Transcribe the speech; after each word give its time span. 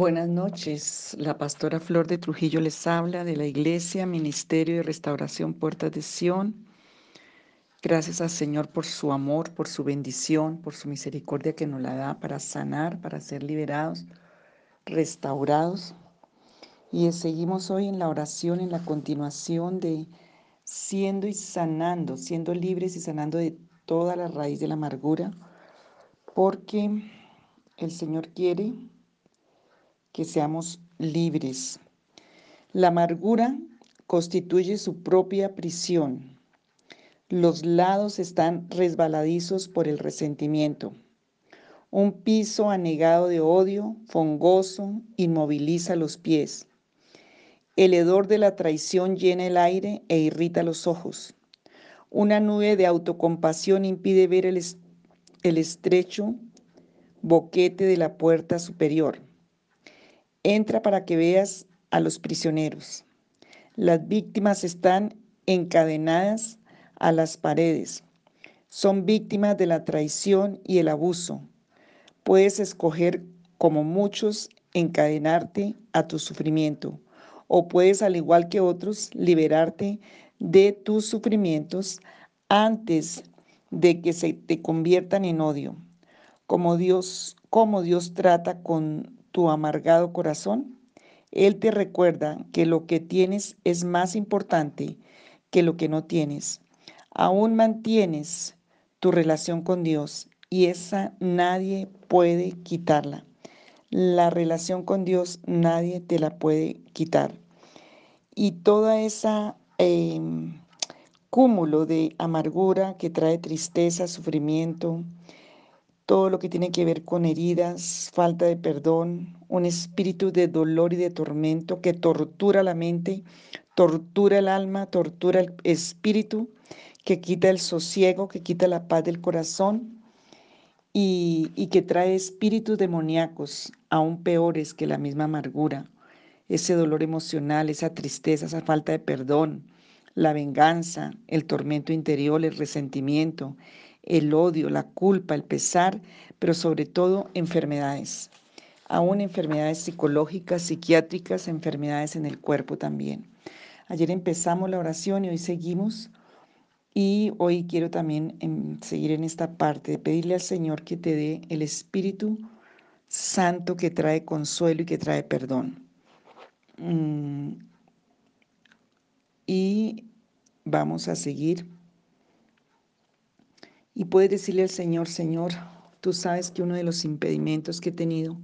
Buenas 0.00 0.30
noches, 0.30 1.14
la 1.18 1.36
pastora 1.36 1.78
Flor 1.78 2.06
de 2.06 2.16
Trujillo 2.16 2.62
les 2.62 2.86
habla 2.86 3.22
de 3.22 3.36
la 3.36 3.44
Iglesia 3.44 4.06
Ministerio 4.06 4.76
de 4.76 4.82
Restauración 4.82 5.52
Puertas 5.52 5.92
de 5.92 6.00
Sión. 6.00 6.64
Gracias 7.82 8.22
al 8.22 8.30
Señor 8.30 8.70
por 8.70 8.86
su 8.86 9.12
amor, 9.12 9.52
por 9.52 9.68
su 9.68 9.84
bendición, 9.84 10.62
por 10.62 10.74
su 10.74 10.88
misericordia 10.88 11.54
que 11.54 11.66
nos 11.66 11.82
la 11.82 11.96
da 11.96 12.18
para 12.18 12.38
sanar, 12.40 13.02
para 13.02 13.20
ser 13.20 13.42
liberados, 13.42 14.06
restaurados. 14.86 15.94
Y 16.90 17.12
seguimos 17.12 17.70
hoy 17.70 17.86
en 17.86 17.98
la 17.98 18.08
oración, 18.08 18.60
en 18.60 18.70
la 18.70 18.82
continuación 18.86 19.80
de 19.80 20.08
siendo 20.64 21.26
y 21.26 21.34
sanando, 21.34 22.16
siendo 22.16 22.54
libres 22.54 22.96
y 22.96 23.00
sanando 23.00 23.36
de 23.36 23.58
toda 23.84 24.16
la 24.16 24.28
raíz 24.28 24.60
de 24.60 24.68
la 24.68 24.74
amargura, 24.74 25.30
porque 26.34 27.02
el 27.76 27.90
Señor 27.90 28.28
quiere 28.30 28.72
que 30.12 30.24
seamos 30.24 30.80
libres. 30.98 31.78
La 32.72 32.88
amargura 32.88 33.58
constituye 34.06 34.76
su 34.78 35.02
propia 35.02 35.54
prisión. 35.54 36.38
Los 37.28 37.64
lados 37.64 38.18
están 38.18 38.68
resbaladizos 38.70 39.68
por 39.68 39.86
el 39.86 39.98
resentimiento. 39.98 40.92
Un 41.90 42.12
piso 42.12 42.70
anegado 42.70 43.28
de 43.28 43.40
odio, 43.40 43.96
fongoso, 44.06 45.00
inmoviliza 45.16 45.96
los 45.96 46.16
pies. 46.16 46.66
El 47.76 47.94
hedor 47.94 48.26
de 48.26 48.38
la 48.38 48.56
traición 48.56 49.16
llena 49.16 49.46
el 49.46 49.56
aire 49.56 50.02
e 50.08 50.18
irrita 50.18 50.62
los 50.62 50.86
ojos. 50.86 51.34
Una 52.10 52.40
nube 52.40 52.76
de 52.76 52.86
autocompasión 52.86 53.84
impide 53.84 54.26
ver 54.26 54.44
el, 54.44 54.60
el 55.42 55.58
estrecho 55.58 56.34
boquete 57.22 57.84
de 57.84 57.96
la 57.96 58.16
puerta 58.16 58.58
superior. 58.58 59.29
Entra 60.42 60.82
para 60.82 61.04
que 61.04 61.16
veas 61.16 61.66
a 61.90 62.00
los 62.00 62.18
prisioneros. 62.18 63.04
Las 63.76 64.06
víctimas 64.08 64.64
están 64.64 65.14
encadenadas 65.46 66.58
a 66.96 67.12
las 67.12 67.36
paredes. 67.36 68.04
Son 68.68 69.04
víctimas 69.04 69.56
de 69.56 69.66
la 69.66 69.84
traición 69.84 70.60
y 70.64 70.78
el 70.78 70.88
abuso. 70.88 71.42
Puedes 72.22 72.60
escoger, 72.60 73.22
como 73.58 73.84
muchos, 73.84 74.48
encadenarte 74.72 75.76
a 75.92 76.06
tu 76.06 76.18
sufrimiento 76.18 77.00
o 77.52 77.66
puedes, 77.66 78.00
al 78.00 78.14
igual 78.14 78.48
que 78.48 78.60
otros, 78.60 79.10
liberarte 79.12 79.98
de 80.38 80.70
tus 80.70 81.06
sufrimientos 81.06 81.98
antes 82.48 83.24
de 83.72 84.00
que 84.00 84.12
se 84.12 84.34
te 84.34 84.62
conviertan 84.62 85.24
en 85.24 85.40
odio. 85.40 85.74
Como 86.46 86.76
Dios, 86.76 87.36
como 87.50 87.82
Dios 87.82 88.14
trata 88.14 88.62
con 88.62 89.19
tu 89.32 89.50
amargado 89.50 90.12
corazón, 90.12 90.78
Él 91.30 91.58
te 91.58 91.70
recuerda 91.70 92.38
que 92.52 92.66
lo 92.66 92.86
que 92.86 93.00
tienes 93.00 93.56
es 93.64 93.84
más 93.84 94.16
importante 94.16 94.98
que 95.50 95.62
lo 95.62 95.76
que 95.76 95.88
no 95.88 96.04
tienes. 96.04 96.60
Aún 97.12 97.54
mantienes 97.56 98.56
tu 99.00 99.10
relación 99.10 99.62
con 99.62 99.82
Dios 99.82 100.28
y 100.48 100.66
esa 100.66 101.14
nadie 101.20 101.88
puede 102.08 102.52
quitarla. 102.52 103.24
La 103.90 104.30
relación 104.30 104.84
con 104.84 105.04
Dios 105.04 105.40
nadie 105.46 106.00
te 106.00 106.18
la 106.18 106.38
puede 106.38 106.80
quitar. 106.92 107.34
Y 108.34 108.52
toda 108.52 109.00
esa 109.00 109.56
em, 109.78 110.60
cúmulo 111.30 111.86
de 111.86 112.14
amargura 112.18 112.96
que 112.96 113.10
trae 113.10 113.38
tristeza, 113.38 114.06
sufrimiento, 114.06 115.02
todo 116.10 116.28
lo 116.28 116.40
que 116.40 116.48
tiene 116.48 116.72
que 116.72 116.84
ver 116.84 117.04
con 117.04 117.24
heridas, 117.24 118.10
falta 118.12 118.44
de 118.44 118.56
perdón, 118.56 119.38
un 119.46 119.64
espíritu 119.64 120.32
de 120.32 120.48
dolor 120.48 120.92
y 120.92 120.96
de 120.96 121.08
tormento 121.08 121.80
que 121.80 121.92
tortura 121.92 122.64
la 122.64 122.74
mente, 122.74 123.22
tortura 123.76 124.40
el 124.40 124.48
alma, 124.48 124.86
tortura 124.86 125.38
el 125.38 125.54
espíritu, 125.62 126.50
que 127.04 127.20
quita 127.20 127.48
el 127.48 127.60
sosiego, 127.60 128.26
que 128.26 128.42
quita 128.42 128.66
la 128.66 128.88
paz 128.88 129.04
del 129.04 129.20
corazón 129.20 130.02
y, 130.92 131.52
y 131.54 131.68
que 131.68 131.80
trae 131.80 132.16
espíritus 132.16 132.76
demoníacos 132.76 133.70
aún 133.88 134.24
peores 134.24 134.74
que 134.74 134.88
la 134.88 134.98
misma 134.98 135.24
amargura, 135.24 135.88
ese 136.48 136.74
dolor 136.74 137.04
emocional, 137.04 137.70
esa 137.70 137.94
tristeza, 137.94 138.46
esa 138.46 138.62
falta 138.62 138.90
de 138.90 138.98
perdón, 138.98 139.62
la 140.16 140.32
venganza, 140.32 141.12
el 141.28 141.44
tormento 141.44 141.92
interior, 141.92 142.44
el 142.44 142.56
resentimiento, 142.56 143.56
el 144.02 144.32
odio, 144.34 144.70
la 144.70 144.84
culpa, 144.84 145.34
el 145.34 145.44
pesar, 145.44 146.00
pero 146.38 146.54
sobre 146.54 146.86
todo 146.86 147.30
enfermedades, 147.34 148.30
aún 148.88 149.20
enfermedades 149.20 149.78
psicológicas, 149.78 150.62
psiquiátricas, 150.62 151.48
enfermedades 151.48 152.16
en 152.16 152.26
el 152.26 152.38
cuerpo 152.38 152.78
también. 152.78 153.28
Ayer 153.88 154.10
empezamos 154.10 154.70
la 154.70 154.78
oración 154.78 155.24
y 155.24 155.30
hoy 155.30 155.38
seguimos. 155.38 156.10
Y 156.94 157.32
hoy 157.38 157.64
quiero 157.68 157.90
también 157.90 158.36
em, 158.40 158.80
seguir 158.80 159.12
en 159.12 159.24
esta 159.24 159.56
parte 159.56 159.92
de 159.92 159.98
pedirle 159.98 160.34
al 160.34 160.40
Señor 160.40 160.82
que 160.82 160.96
te 160.96 161.14
dé 161.14 161.40
el 161.48 161.62
Espíritu 161.62 162.38
Santo 163.08 163.76
que 163.76 163.90
trae 163.90 164.24
consuelo 164.24 164.82
y 164.82 164.86
que 164.86 164.98
trae 164.98 165.22
perdón. 165.22 165.88
Mm, 166.78 167.54
y 169.46 170.04
vamos 170.64 171.08
a 171.08 171.16
seguir 171.16 171.66
y 174.00 174.06
puedes 174.06 174.30
decirle 174.30 174.62
al 174.62 174.70
Señor, 174.70 175.08
Señor, 175.08 175.52
tú 176.00 176.14
sabes 176.14 176.50
que 176.50 176.62
uno 176.62 176.74
de 176.74 176.84
los 176.84 177.04
impedimentos 177.04 177.82
que 177.82 177.90
he 177.90 177.92
tenido 177.92 178.34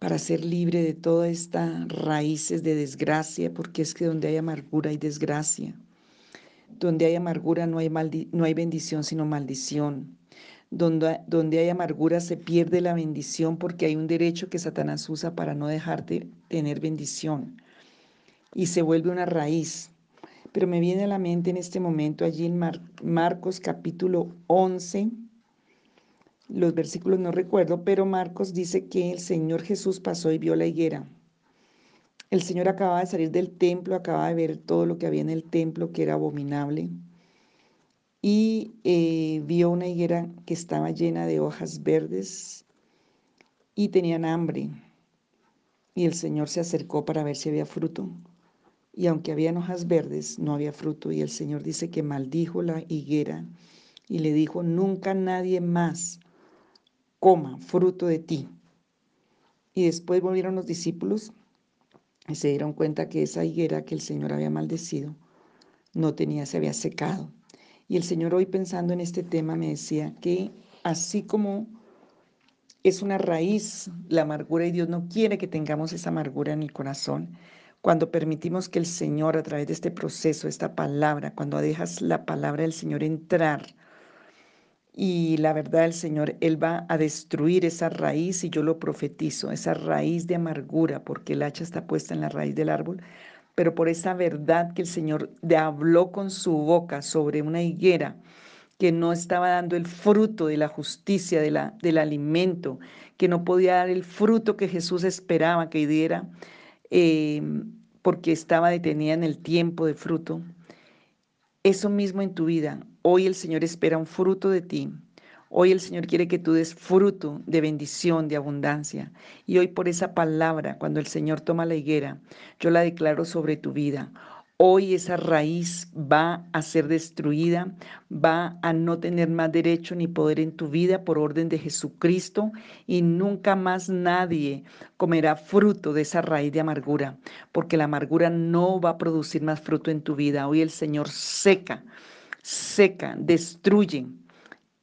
para 0.00 0.18
ser 0.18 0.42
libre 0.42 0.82
de 0.82 0.94
todas 0.94 1.28
estas 1.28 1.86
raíces 1.88 2.62
de 2.62 2.74
desgracia, 2.74 3.52
porque 3.52 3.82
es 3.82 3.92
que 3.92 4.06
donde 4.06 4.28
hay 4.28 4.38
amargura 4.38 4.88
hay 4.88 4.96
desgracia. 4.96 5.74
Donde 6.80 7.04
hay 7.04 7.16
amargura 7.16 7.66
no 7.66 7.76
hay, 7.76 7.90
no 8.32 8.44
hay 8.44 8.54
bendición, 8.54 9.04
sino 9.04 9.26
maldición. 9.26 10.16
Donde, 10.70 11.20
donde 11.26 11.58
hay 11.58 11.68
amargura 11.68 12.18
se 12.20 12.38
pierde 12.38 12.80
la 12.80 12.94
bendición 12.94 13.58
porque 13.58 13.84
hay 13.84 13.94
un 13.94 14.06
derecho 14.06 14.48
que 14.48 14.58
Satanás 14.58 15.06
usa 15.10 15.34
para 15.34 15.52
no 15.52 15.66
dejarte 15.66 16.30
tener 16.48 16.80
bendición. 16.80 17.60
Y 18.54 18.68
se 18.68 18.80
vuelve 18.80 19.10
una 19.10 19.26
raíz 19.26 19.91
pero 20.52 20.66
me 20.66 20.80
viene 20.80 21.04
a 21.04 21.08
la 21.08 21.18
mente 21.18 21.50
en 21.50 21.56
este 21.56 21.80
momento 21.80 22.24
allí 22.24 22.44
en 22.44 22.60
Marcos 23.02 23.58
capítulo 23.58 24.28
11, 24.46 25.10
los 26.48 26.74
versículos 26.74 27.18
no 27.18 27.32
recuerdo, 27.32 27.82
pero 27.82 28.04
Marcos 28.04 28.52
dice 28.52 28.86
que 28.86 29.12
el 29.12 29.18
Señor 29.18 29.62
Jesús 29.62 30.00
pasó 30.00 30.30
y 30.30 30.38
vio 30.38 30.54
la 30.54 30.66
higuera. 30.66 31.06
El 32.30 32.42
Señor 32.42 32.68
acababa 32.68 33.00
de 33.00 33.06
salir 33.06 33.30
del 33.30 33.50
templo, 33.50 33.94
acababa 33.94 34.28
de 34.28 34.34
ver 34.34 34.56
todo 34.58 34.84
lo 34.84 34.98
que 34.98 35.06
había 35.06 35.22
en 35.22 35.30
el 35.30 35.44
templo 35.44 35.92
que 35.92 36.02
era 36.02 36.14
abominable 36.14 36.90
y 38.22 38.74
eh, 38.84 39.42
vio 39.44 39.70
una 39.70 39.88
higuera 39.88 40.30
que 40.46 40.54
estaba 40.54 40.90
llena 40.90 41.26
de 41.26 41.40
hojas 41.40 41.82
verdes 41.82 42.64
y 43.74 43.88
tenían 43.88 44.24
hambre. 44.24 44.70
Y 45.94 46.04
el 46.04 46.14
Señor 46.14 46.48
se 46.48 46.60
acercó 46.60 47.04
para 47.04 47.24
ver 47.24 47.36
si 47.36 47.48
había 47.48 47.66
fruto 47.66 48.08
y 48.92 49.06
aunque 49.06 49.32
había 49.32 49.52
hojas 49.52 49.88
verdes, 49.88 50.38
no 50.38 50.54
había 50.54 50.72
fruto. 50.72 51.12
Y 51.12 51.22
el 51.22 51.30
Señor 51.30 51.62
dice 51.62 51.90
que 51.90 52.02
maldijo 52.02 52.62
la 52.62 52.84
higuera 52.88 53.46
y 54.08 54.18
le 54.18 54.32
dijo, 54.32 54.62
nunca 54.62 55.14
nadie 55.14 55.60
más 55.60 56.20
coma 57.18 57.58
fruto 57.58 58.06
de 58.06 58.18
ti. 58.18 58.48
Y 59.74 59.86
después 59.86 60.20
volvieron 60.20 60.54
los 60.54 60.66
discípulos 60.66 61.32
y 62.28 62.34
se 62.34 62.48
dieron 62.48 62.74
cuenta 62.74 63.08
que 63.08 63.22
esa 63.22 63.44
higuera 63.44 63.84
que 63.84 63.94
el 63.94 64.02
Señor 64.02 64.32
había 64.32 64.50
maldecido 64.50 65.16
no 65.94 66.14
tenía, 66.14 66.46
se 66.46 66.58
había 66.58 66.74
secado. 66.74 67.32
Y 67.88 67.96
el 67.96 68.02
Señor 68.02 68.34
hoy 68.34 68.46
pensando 68.46 68.92
en 68.92 69.00
este 69.00 69.22
tema 69.22 69.56
me 69.56 69.68
decía 69.68 70.14
que 70.20 70.50
así 70.82 71.22
como 71.22 71.66
es 72.82 73.02
una 73.02 73.18
raíz 73.18 73.90
la 74.08 74.22
amargura 74.22 74.66
y 74.66 74.72
Dios 74.72 74.88
no 74.88 75.08
quiere 75.08 75.38
que 75.38 75.46
tengamos 75.46 75.92
esa 75.92 76.10
amargura 76.10 76.52
en 76.52 76.62
el 76.62 76.72
corazón, 76.72 77.36
cuando 77.82 78.12
permitimos 78.12 78.68
que 78.68 78.78
el 78.78 78.86
Señor 78.86 79.36
a 79.36 79.42
través 79.42 79.66
de 79.66 79.72
este 79.74 79.90
proceso, 79.90 80.48
esta 80.48 80.74
palabra, 80.76 81.34
cuando 81.34 81.58
dejas 81.60 82.00
la 82.00 82.24
palabra 82.24 82.62
del 82.62 82.72
Señor 82.72 83.02
entrar 83.02 83.74
y 84.94 85.36
la 85.38 85.52
verdad 85.52 85.82
del 85.82 85.92
Señor, 85.92 86.36
Él 86.40 86.62
va 86.62 86.86
a 86.88 86.96
destruir 86.96 87.64
esa 87.64 87.88
raíz 87.88 88.44
y 88.44 88.50
yo 88.50 88.62
lo 88.62 88.78
profetizo, 88.78 89.50
esa 89.50 89.74
raíz 89.74 90.28
de 90.28 90.36
amargura, 90.36 91.02
porque 91.02 91.32
el 91.32 91.42
hacha 91.42 91.64
está 91.64 91.86
puesta 91.86 92.14
en 92.14 92.20
la 92.20 92.28
raíz 92.28 92.54
del 92.54 92.68
árbol, 92.68 93.02
pero 93.56 93.74
por 93.74 93.88
esa 93.88 94.14
verdad 94.14 94.74
que 94.74 94.82
el 94.82 94.88
Señor 94.88 95.30
habló 95.56 96.12
con 96.12 96.30
su 96.30 96.52
boca 96.52 97.02
sobre 97.02 97.42
una 97.42 97.62
higuera 97.62 98.16
que 98.78 98.92
no 98.92 99.12
estaba 99.12 99.48
dando 99.48 99.76
el 99.76 99.86
fruto 99.86 100.46
de 100.46 100.56
la 100.56 100.68
justicia, 100.68 101.40
de 101.40 101.50
la, 101.50 101.74
del 101.82 101.98
alimento, 101.98 102.78
que 103.16 103.28
no 103.28 103.44
podía 103.44 103.74
dar 103.76 103.90
el 103.90 104.04
fruto 104.04 104.56
que 104.56 104.68
Jesús 104.68 105.04
esperaba 105.04 105.68
que 105.68 105.86
diera, 105.86 106.28
Em, 106.94 107.72
porque 108.02 108.32
estaba 108.32 108.68
detenida 108.68 109.14
en 109.14 109.24
el 109.24 109.38
tiempo 109.38 109.86
de 109.86 109.94
fruto. 109.94 110.42
Eso 111.62 111.88
mismo 111.88 112.20
en 112.20 112.34
tu 112.34 112.44
vida. 112.44 112.86
Hoy 113.00 113.24
el 113.24 113.34
Señor 113.34 113.64
espera 113.64 113.96
un 113.96 114.04
fruto 114.04 114.50
de 114.50 114.60
ti. 114.60 114.90
Hoy 115.48 115.72
el 115.72 115.80
Señor 115.80 116.06
quiere 116.06 116.28
que 116.28 116.38
tú 116.38 116.52
des 116.52 116.74
fruto 116.74 117.40
de 117.46 117.62
bendición, 117.62 118.28
de 118.28 118.36
abundancia. 118.36 119.10
Y 119.46 119.56
hoy 119.56 119.68
por 119.68 119.88
esa 119.88 120.12
palabra, 120.12 120.76
cuando 120.76 121.00
el 121.00 121.06
Señor 121.06 121.40
toma 121.40 121.64
la 121.64 121.76
higuera, 121.76 122.20
yo 122.60 122.68
la 122.68 122.80
declaro 122.80 123.24
sobre 123.24 123.56
tu 123.56 123.72
vida. 123.72 124.12
Hoy 124.64 124.94
esa 124.94 125.16
raíz 125.16 125.90
va 125.92 126.46
a 126.52 126.62
ser 126.62 126.86
destruida, 126.86 127.74
va 128.12 128.60
a 128.62 128.72
no 128.72 129.00
tener 129.00 129.28
más 129.28 129.50
derecho 129.50 129.96
ni 129.96 130.06
poder 130.06 130.38
en 130.38 130.52
tu 130.52 130.68
vida 130.68 131.02
por 131.02 131.18
orden 131.18 131.48
de 131.48 131.58
Jesucristo 131.58 132.52
y 132.86 133.02
nunca 133.02 133.56
más 133.56 133.88
nadie 133.88 134.62
comerá 134.98 135.34
fruto 135.34 135.92
de 135.92 136.02
esa 136.02 136.22
raíz 136.22 136.52
de 136.52 136.60
amargura, 136.60 137.18
porque 137.50 137.76
la 137.76 137.84
amargura 137.84 138.30
no 138.30 138.80
va 138.80 138.90
a 138.90 138.98
producir 138.98 139.42
más 139.42 139.60
fruto 139.60 139.90
en 139.90 140.00
tu 140.00 140.14
vida. 140.14 140.46
Hoy 140.46 140.60
el 140.60 140.70
Señor 140.70 141.08
seca, 141.08 141.82
seca, 142.40 143.16
destruye. 143.18 144.06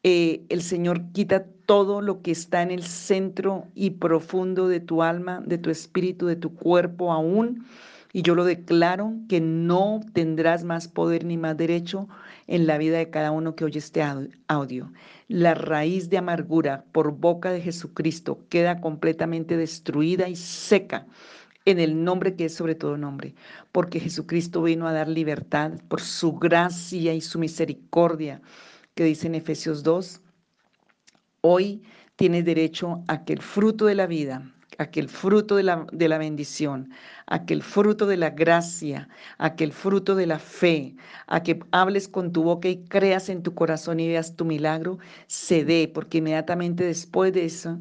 Eh, 0.03 0.43
el 0.49 0.61
Señor 0.61 1.13
quita 1.13 1.45
todo 1.65 2.01
lo 2.01 2.21
que 2.21 2.31
está 2.31 2.63
en 2.63 2.71
el 2.71 2.83
centro 2.83 3.67
y 3.75 3.91
profundo 3.91 4.67
de 4.67 4.81
tu 4.81 5.03
alma, 5.03 5.41
de 5.45 5.57
tu 5.57 5.69
espíritu, 5.69 6.25
de 6.25 6.35
tu 6.35 6.53
cuerpo 6.53 7.13
aún 7.13 7.63
y 8.11 8.23
yo 8.23 8.35
lo 8.35 8.43
declaro 8.43 9.13
que 9.27 9.39
no 9.39 10.01
tendrás 10.13 10.63
más 10.63 10.87
poder 10.87 11.25
ni 11.25 11.37
más 11.37 11.55
derecho 11.57 12.07
en 12.47 12.65
la 12.65 12.77
vida 12.77 12.97
de 12.97 13.09
cada 13.09 13.31
uno 13.31 13.55
que 13.55 13.65
oye 13.65 13.79
este 13.79 14.03
audio. 14.47 14.91
La 15.27 15.53
raíz 15.53 16.09
de 16.09 16.17
amargura 16.17 16.85
por 16.91 17.11
boca 17.11 17.51
de 17.51 17.61
Jesucristo 17.61 18.39
queda 18.49 18.81
completamente 18.81 19.57
destruida 19.57 20.27
y 20.27 20.35
seca 20.35 21.05
en 21.65 21.79
el 21.79 22.03
nombre 22.03 22.35
que 22.35 22.45
es 22.45 22.55
sobre 22.55 22.73
todo 22.73 22.97
nombre, 22.97 23.35
porque 23.71 23.99
Jesucristo 23.99 24.63
vino 24.63 24.87
a 24.87 24.93
dar 24.93 25.07
libertad 25.07 25.73
por 25.87 26.01
su 26.01 26.33
gracia 26.33 27.13
y 27.13 27.21
su 27.21 27.37
misericordia, 27.37 28.41
que 28.95 29.03
dice 29.03 29.27
en 29.27 29.35
Efesios 29.35 29.83
2, 29.83 30.21
hoy 31.41 31.83
tienes 32.15 32.45
derecho 32.45 33.03
a 33.07 33.23
que 33.23 33.33
el 33.33 33.41
fruto 33.41 33.85
de 33.85 33.95
la 33.95 34.07
vida, 34.07 34.51
aquel 34.79 35.09
fruto 35.09 35.57
de 35.57 35.63
la, 35.63 35.85
de 35.91 36.07
la 36.07 36.17
bendición, 36.17 36.89
aquel 37.27 37.61
fruto 37.61 38.07
de 38.07 38.15
la 38.15 38.29
gracia, 38.29 39.09
aquel 39.37 39.73
fruto 39.73 40.15
de 40.15 40.25
la 40.25 40.39
fe, 40.39 40.95
a 41.27 41.43
que 41.43 41.59
hables 41.71 42.07
con 42.07 42.31
tu 42.31 42.43
boca 42.43 42.69
y 42.69 42.85
creas 42.85 43.27
en 43.27 43.43
tu 43.43 43.53
corazón 43.53 43.99
y 43.99 44.07
veas 44.07 44.37
tu 44.37 44.45
milagro, 44.45 44.97
se 45.27 45.65
dé, 45.65 45.91
porque 45.93 46.19
inmediatamente 46.19 46.85
después 46.85 47.33
de 47.33 47.45
eso, 47.45 47.77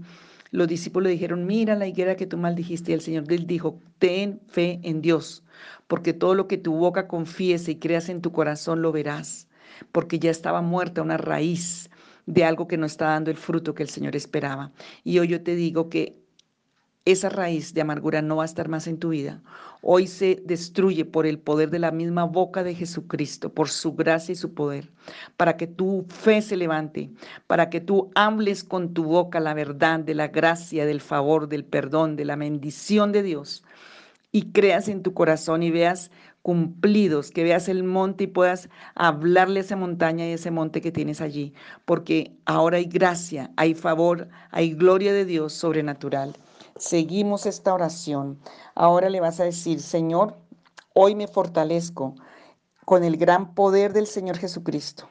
los 0.50 0.66
discípulos 0.66 1.12
dijeron, 1.12 1.46
mira 1.46 1.76
la 1.76 1.86
higuera 1.86 2.16
que 2.16 2.26
tú 2.26 2.36
maldijiste. 2.36 2.90
Y 2.90 2.94
el 2.94 3.00
Señor 3.00 3.26
dijo, 3.26 3.78
ten 3.98 4.40
fe 4.48 4.80
en 4.82 5.00
Dios, 5.00 5.44
porque 5.86 6.12
todo 6.12 6.34
lo 6.34 6.48
que 6.48 6.58
tu 6.58 6.74
boca 6.74 7.06
confiese 7.06 7.72
y 7.72 7.76
creas 7.76 8.08
en 8.08 8.22
tu 8.22 8.32
corazón 8.32 8.82
lo 8.82 8.90
verás, 8.90 9.46
porque 9.92 10.18
ya 10.18 10.32
estaba 10.32 10.62
muerta 10.62 11.02
una 11.02 11.16
raíz 11.16 11.90
de 12.26 12.44
algo 12.44 12.66
que 12.66 12.76
no 12.76 12.86
está 12.86 13.06
dando 13.06 13.30
el 13.30 13.36
fruto 13.36 13.74
que 13.74 13.84
el 13.84 13.88
Señor 13.88 14.16
esperaba. 14.16 14.72
Y 15.04 15.20
hoy 15.20 15.28
yo 15.28 15.42
te 15.42 15.54
digo 15.54 15.88
que 15.88 16.27
esa 17.12 17.30
raíz 17.30 17.72
de 17.72 17.80
amargura 17.80 18.20
no 18.20 18.36
va 18.36 18.42
a 18.42 18.46
estar 18.46 18.68
más 18.68 18.86
en 18.86 18.98
tu 18.98 19.08
vida. 19.10 19.40
Hoy 19.80 20.06
se 20.06 20.42
destruye 20.44 21.06
por 21.06 21.26
el 21.26 21.38
poder 21.38 21.70
de 21.70 21.78
la 21.78 21.90
misma 21.90 22.24
boca 22.24 22.62
de 22.62 22.74
Jesucristo, 22.74 23.52
por 23.54 23.70
su 23.70 23.94
gracia 23.94 24.32
y 24.32 24.36
su 24.36 24.52
poder, 24.52 24.90
para 25.38 25.56
que 25.56 25.66
tu 25.66 26.04
fe 26.08 26.42
se 26.42 26.56
levante, 26.56 27.10
para 27.46 27.70
que 27.70 27.80
tú 27.80 28.10
hables 28.14 28.62
con 28.62 28.92
tu 28.92 29.04
boca 29.04 29.40
la 29.40 29.54
verdad 29.54 30.00
de 30.00 30.14
la 30.14 30.28
gracia, 30.28 30.84
del 30.84 31.00
favor, 31.00 31.48
del 31.48 31.64
perdón, 31.64 32.14
de 32.16 32.26
la 32.26 32.36
bendición 32.36 33.10
de 33.12 33.22
Dios 33.22 33.64
y 34.30 34.52
creas 34.52 34.88
en 34.88 35.02
tu 35.02 35.14
corazón 35.14 35.62
y 35.62 35.70
veas 35.70 36.10
cumplidos, 36.42 37.30
que 37.30 37.42
veas 37.42 37.68
el 37.68 37.84
monte 37.84 38.24
y 38.24 38.26
puedas 38.26 38.68
hablarle 38.94 39.60
a 39.60 39.62
esa 39.62 39.76
montaña 39.76 40.26
y 40.26 40.32
a 40.32 40.34
ese 40.34 40.50
monte 40.50 40.80
que 40.80 40.92
tienes 40.92 41.20
allí, 41.20 41.54
porque 41.84 42.32
ahora 42.44 42.76
hay 42.76 42.84
gracia, 42.84 43.50
hay 43.56 43.74
favor, 43.74 44.28
hay 44.50 44.74
gloria 44.74 45.12
de 45.12 45.24
Dios 45.24 45.52
sobrenatural. 45.54 46.34
Seguimos 46.78 47.44
esta 47.44 47.74
oración. 47.74 48.38
Ahora 48.76 49.10
le 49.10 49.18
vas 49.20 49.40
a 49.40 49.44
decir, 49.44 49.80
Señor, 49.80 50.36
hoy 50.94 51.16
me 51.16 51.26
fortalezco 51.26 52.14
con 52.84 53.02
el 53.02 53.16
gran 53.16 53.54
poder 53.54 53.92
del 53.92 54.06
Señor 54.06 54.38
Jesucristo, 54.38 55.08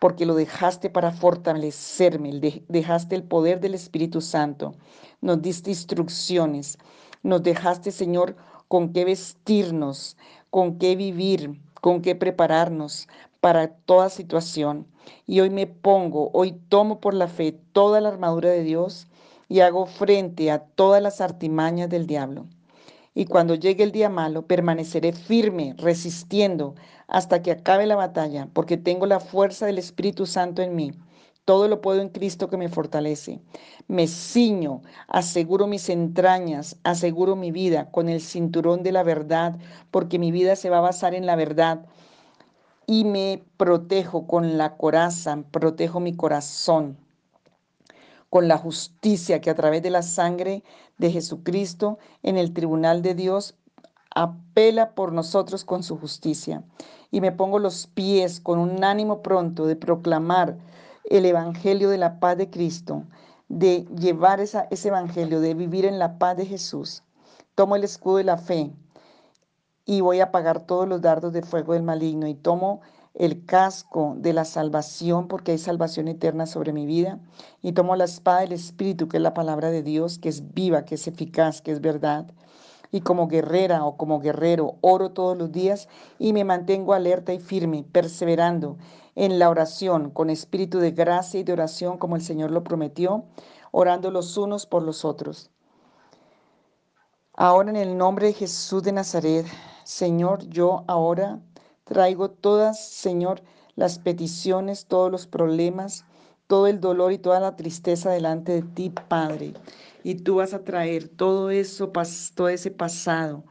porque 0.00 0.26
lo 0.26 0.34
dejaste 0.34 0.90
para 0.90 1.12
fortalecerme, 1.12 2.64
dejaste 2.68 3.14
el 3.14 3.22
poder 3.22 3.60
del 3.60 3.74
Espíritu 3.74 4.20
Santo, 4.20 4.74
nos 5.20 5.40
diste 5.40 5.70
instrucciones, 5.70 6.78
nos 7.22 7.44
dejaste, 7.44 7.92
Señor, 7.92 8.34
con 8.66 8.92
qué 8.92 9.04
vestirnos, 9.04 10.16
con 10.50 10.78
qué 10.78 10.96
vivir, 10.96 11.60
con 11.80 12.02
qué 12.02 12.16
prepararnos 12.16 13.06
para 13.40 13.68
toda 13.68 14.10
situación. 14.10 14.84
Y 15.26 15.38
hoy 15.40 15.50
me 15.50 15.68
pongo, 15.68 16.30
hoy 16.32 16.58
tomo 16.68 16.98
por 16.98 17.14
la 17.14 17.28
fe 17.28 17.52
toda 17.72 18.00
la 18.00 18.08
armadura 18.08 18.50
de 18.50 18.64
Dios 18.64 19.06
y 19.48 19.60
hago 19.60 19.86
frente 19.86 20.50
a 20.50 20.60
todas 20.60 21.02
las 21.02 21.20
artimañas 21.20 21.88
del 21.88 22.06
diablo. 22.06 22.46
Y 23.14 23.24
cuando 23.24 23.54
llegue 23.54 23.82
el 23.82 23.92
día 23.92 24.08
malo, 24.08 24.46
permaneceré 24.46 25.12
firme, 25.12 25.74
resistiendo 25.78 26.74
hasta 27.08 27.42
que 27.42 27.50
acabe 27.50 27.86
la 27.86 27.96
batalla, 27.96 28.48
porque 28.52 28.76
tengo 28.76 29.06
la 29.06 29.18
fuerza 29.18 29.66
del 29.66 29.78
Espíritu 29.78 30.26
Santo 30.26 30.62
en 30.62 30.76
mí. 30.76 30.92
Todo 31.44 31.66
lo 31.66 31.80
puedo 31.80 32.02
en 32.02 32.10
Cristo 32.10 32.48
que 32.48 32.58
me 32.58 32.68
fortalece. 32.68 33.40
Me 33.88 34.06
ciño, 34.06 34.82
aseguro 35.08 35.66
mis 35.66 35.88
entrañas, 35.88 36.76
aseguro 36.84 37.36
mi 37.36 37.50
vida 37.50 37.90
con 37.90 38.10
el 38.10 38.20
cinturón 38.20 38.82
de 38.82 38.92
la 38.92 39.02
verdad, 39.02 39.58
porque 39.90 40.18
mi 40.18 40.30
vida 40.30 40.56
se 40.56 40.68
va 40.68 40.78
a 40.78 40.82
basar 40.82 41.14
en 41.14 41.24
la 41.24 41.36
verdad. 41.36 41.86
Y 42.86 43.04
me 43.04 43.42
protejo 43.56 44.26
con 44.26 44.58
la 44.58 44.76
coraza, 44.76 45.42
protejo 45.50 46.00
mi 46.00 46.14
corazón 46.14 46.98
con 48.30 48.48
la 48.48 48.58
justicia 48.58 49.40
que 49.40 49.50
a 49.50 49.54
través 49.54 49.82
de 49.82 49.90
la 49.90 50.02
sangre 50.02 50.62
de 50.98 51.10
Jesucristo 51.10 51.98
en 52.22 52.36
el 52.36 52.52
tribunal 52.52 53.02
de 53.02 53.14
Dios 53.14 53.54
apela 54.14 54.94
por 54.94 55.12
nosotros 55.12 55.64
con 55.64 55.82
su 55.82 55.98
justicia. 55.98 56.62
Y 57.10 57.20
me 57.20 57.32
pongo 57.32 57.58
los 57.58 57.86
pies 57.86 58.40
con 58.40 58.58
un 58.58 58.84
ánimo 58.84 59.22
pronto 59.22 59.66
de 59.66 59.76
proclamar 59.76 60.58
el 61.04 61.24
Evangelio 61.24 61.88
de 61.88 61.98
la 61.98 62.20
paz 62.20 62.36
de 62.36 62.50
Cristo, 62.50 63.04
de 63.48 63.86
llevar 63.96 64.40
esa, 64.40 64.66
ese 64.70 64.88
Evangelio, 64.88 65.40
de 65.40 65.54
vivir 65.54 65.86
en 65.86 65.98
la 65.98 66.18
paz 66.18 66.36
de 66.36 66.44
Jesús. 66.44 67.02
Tomo 67.54 67.76
el 67.76 67.84
escudo 67.84 68.16
de 68.16 68.24
la 68.24 68.36
fe 68.36 68.70
y 69.86 70.02
voy 70.02 70.20
a 70.20 70.24
apagar 70.24 70.60
todos 70.60 70.86
los 70.86 71.00
dardos 71.00 71.32
de 71.32 71.42
fuego 71.42 71.72
del 71.72 71.82
maligno 71.82 72.26
y 72.26 72.34
tomo 72.34 72.82
el 73.14 73.44
casco 73.44 74.14
de 74.18 74.32
la 74.32 74.44
salvación, 74.44 75.28
porque 75.28 75.52
hay 75.52 75.58
salvación 75.58 76.08
eterna 76.08 76.46
sobre 76.46 76.72
mi 76.72 76.86
vida, 76.86 77.18
y 77.62 77.72
tomo 77.72 77.96
la 77.96 78.04
espada 78.04 78.40
del 78.40 78.52
Espíritu, 78.52 79.08
que 79.08 79.16
es 79.16 79.22
la 79.22 79.34
palabra 79.34 79.70
de 79.70 79.82
Dios, 79.82 80.18
que 80.18 80.28
es 80.28 80.54
viva, 80.54 80.84
que 80.84 80.94
es 80.94 81.06
eficaz, 81.06 81.60
que 81.60 81.72
es 81.72 81.80
verdad. 81.80 82.30
Y 82.90 83.02
como 83.02 83.28
guerrera 83.28 83.84
o 83.84 83.96
como 83.96 84.20
guerrero 84.20 84.76
oro 84.80 85.10
todos 85.10 85.36
los 85.36 85.52
días 85.52 85.88
y 86.18 86.32
me 86.32 86.44
mantengo 86.44 86.94
alerta 86.94 87.34
y 87.34 87.38
firme, 87.38 87.84
perseverando 87.84 88.78
en 89.14 89.38
la 89.38 89.50
oración, 89.50 90.10
con 90.10 90.30
espíritu 90.30 90.78
de 90.78 90.92
gracia 90.92 91.40
y 91.40 91.42
de 91.42 91.52
oración, 91.52 91.98
como 91.98 92.16
el 92.16 92.22
Señor 92.22 92.50
lo 92.50 92.64
prometió, 92.64 93.24
orando 93.72 94.10
los 94.10 94.36
unos 94.36 94.64
por 94.64 94.82
los 94.82 95.04
otros. 95.04 95.50
Ahora 97.34 97.70
en 97.70 97.76
el 97.76 97.96
nombre 97.96 98.28
de 98.28 98.32
Jesús 98.32 98.82
de 98.82 98.92
Nazaret, 98.92 99.46
Señor, 99.84 100.48
yo 100.48 100.84
ahora 100.86 101.40
Traigo 101.88 102.30
todas, 102.30 102.86
Señor, 102.86 103.40
las 103.74 103.98
peticiones, 103.98 104.84
todos 104.84 105.10
los 105.10 105.26
problemas, 105.26 106.04
todo 106.46 106.66
el 106.66 106.80
dolor 106.80 107.12
y 107.12 107.18
toda 107.18 107.40
la 107.40 107.56
tristeza 107.56 108.10
delante 108.10 108.52
de 108.52 108.62
ti, 108.62 108.92
Padre. 109.08 109.54
Y 110.02 110.16
tú 110.16 110.36
vas 110.36 110.52
a 110.52 110.64
traer 110.64 111.08
todo 111.08 111.50
eso, 111.50 111.90
todo 112.34 112.50
ese 112.50 112.70
pasado, 112.70 113.42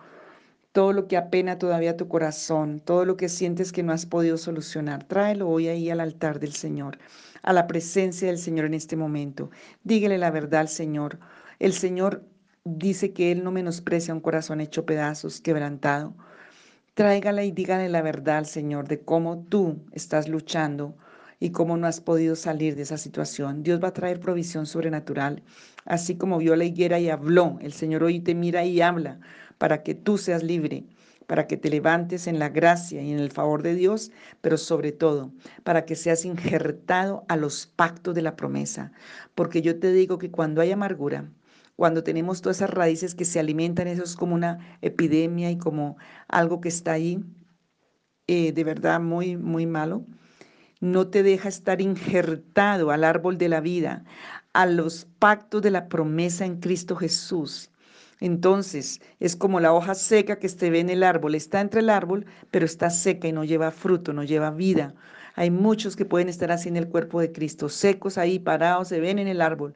todo 0.71 0.93
lo 0.93 1.07
que 1.07 1.17
apena 1.17 1.57
todavía 1.57 1.97
tu 1.97 2.07
corazón, 2.07 2.79
todo 2.79 3.05
lo 3.05 3.17
que 3.17 3.27
sientes 3.27 3.71
que 3.71 3.81
no 3.81 3.91
has 3.91 4.05
podido 4.05 4.37
solucionar. 4.37 5.03
Tráelo 5.03 5.49
hoy 5.49 5.67
ahí 5.67 5.89
al 5.89 5.99
altar 5.99 6.39
del 6.39 6.53
Señor, 6.53 6.99
a 7.41 7.53
la 7.53 7.65
presencia 7.65 8.27
del 8.27 8.37
Señor 8.37 8.65
en 8.65 8.75
este 8.75 8.95
momento. 8.95 9.49
Dígale 9.83 10.19
la 10.19 10.29
verdad 10.29 10.61
al 10.61 10.69
Señor. 10.69 11.17
El 11.57 11.73
Señor 11.73 12.23
dice 12.65 13.13
que 13.13 13.31
Él 13.31 13.43
no 13.43 13.51
menosprecia 13.51 14.13
un 14.13 14.21
corazón 14.21 14.61
hecho 14.61 14.85
pedazos, 14.85 15.41
quebrantado. 15.41 16.13
Tráigala 16.97 17.43
y 17.43 17.51
dígale 17.51 17.89
la 17.89 18.01
verdad 18.01 18.39
al 18.39 18.47
Señor 18.47 18.87
de 18.87 19.01
cómo 19.01 19.45
tú 19.49 19.77
estás 19.91 20.27
luchando 20.27 20.95
y 21.39 21.51
cómo 21.51 21.77
no 21.77 21.85
has 21.85 22.01
podido 22.01 22.35
salir 22.35 22.75
de 22.75 22.81
esa 22.81 22.97
situación. 22.97 23.61
Dios 23.61 23.79
va 23.83 23.89
a 23.89 23.93
traer 23.93 24.19
provisión 24.19 24.65
sobrenatural, 24.65 25.43
así 25.85 26.15
como 26.15 26.39
vio 26.39 26.55
la 26.55 26.63
higuera 26.63 26.99
y 26.99 27.11
habló. 27.11 27.59
El 27.61 27.71
Señor 27.71 28.01
hoy 28.01 28.19
te 28.19 28.33
mira 28.33 28.65
y 28.65 28.81
habla 28.81 29.19
para 29.59 29.83
que 29.83 29.93
tú 29.93 30.17
seas 30.17 30.41
libre, 30.41 30.85
para 31.27 31.45
que 31.45 31.55
te 31.55 31.69
levantes 31.69 32.25
en 32.25 32.39
la 32.39 32.49
gracia 32.49 32.99
y 33.03 33.11
en 33.11 33.19
el 33.19 33.31
favor 33.31 33.61
de 33.61 33.75
Dios, 33.75 34.09
pero 34.41 34.57
sobre 34.57 34.91
todo 34.91 35.31
para 35.63 35.85
que 35.85 35.95
seas 35.95 36.25
injertado 36.25 37.25
a 37.27 37.35
los 37.35 37.67
pactos 37.67 38.15
de 38.15 38.23
la 38.23 38.35
promesa. 38.35 38.91
Porque 39.35 39.61
yo 39.61 39.79
te 39.79 39.91
digo 39.91 40.17
que 40.17 40.31
cuando 40.31 40.61
hay 40.61 40.71
amargura, 40.71 41.29
cuando 41.77 42.03
tenemos 42.03 42.41
todas 42.41 42.57
esas 42.57 42.71
raíces 42.71 43.15
que 43.15 43.25
se 43.25 43.39
alimentan, 43.39 43.87
eso 43.87 44.03
es 44.03 44.15
como 44.17 44.35
una 44.35 44.77
epidemia 44.81 45.51
y 45.51 45.57
como 45.57 45.97
algo 46.27 46.59
que 46.59 46.69
está 46.69 46.93
ahí, 46.93 47.23
eh, 48.27 48.51
de 48.51 48.63
verdad 48.63 48.99
muy, 48.99 49.37
muy 49.37 49.65
malo. 49.67 50.05
no 50.81 51.07
te 51.09 51.23
deja 51.23 51.49
estar 51.49 51.81
injertado 51.81 52.91
al 52.91 53.03
árbol 53.03 53.37
de 53.37 53.49
la 53.49 53.61
vida, 53.61 54.05
a 54.53 54.65
los 54.65 55.05
pactos 55.19 55.61
de 55.61 55.71
la 55.71 55.87
promesa 55.89 56.45
en 56.45 56.59
Cristo 56.59 56.95
Jesús. 56.95 57.71
Entonces 58.19 59.01
es 59.19 59.35
como 59.35 59.59
la 59.59 59.73
hoja 59.73 59.95
seca 59.95 60.39
que 60.39 60.49
se 60.49 60.69
ve 60.71 60.79
en 60.79 60.89
el 60.89 61.03
árbol, 61.03 61.35
está 61.35 61.61
entre 61.61 61.81
el 61.81 61.89
árbol, 61.89 62.25
pero 62.51 62.65
está 62.65 62.89
seca 62.89 63.27
y 63.27 63.31
no 63.33 63.43
lleva 63.43 63.71
fruto, 63.71 64.13
no 64.13 64.23
lleva 64.23 64.51
vida. 64.51 64.95
Hay 65.35 65.51
muchos 65.51 65.95
que 65.95 66.05
pueden 66.05 66.29
estar 66.29 66.51
así 66.51 66.69
en 66.69 66.77
el 66.77 66.89
cuerpo 66.89 67.21
de 67.21 67.31
Cristo, 67.31 67.69
secos 67.69 68.17
ahí, 68.17 68.39
parados, 68.39 68.87
se 68.87 68.99
ven 68.99 69.19
en 69.19 69.27
el 69.27 69.41
árbol, 69.41 69.75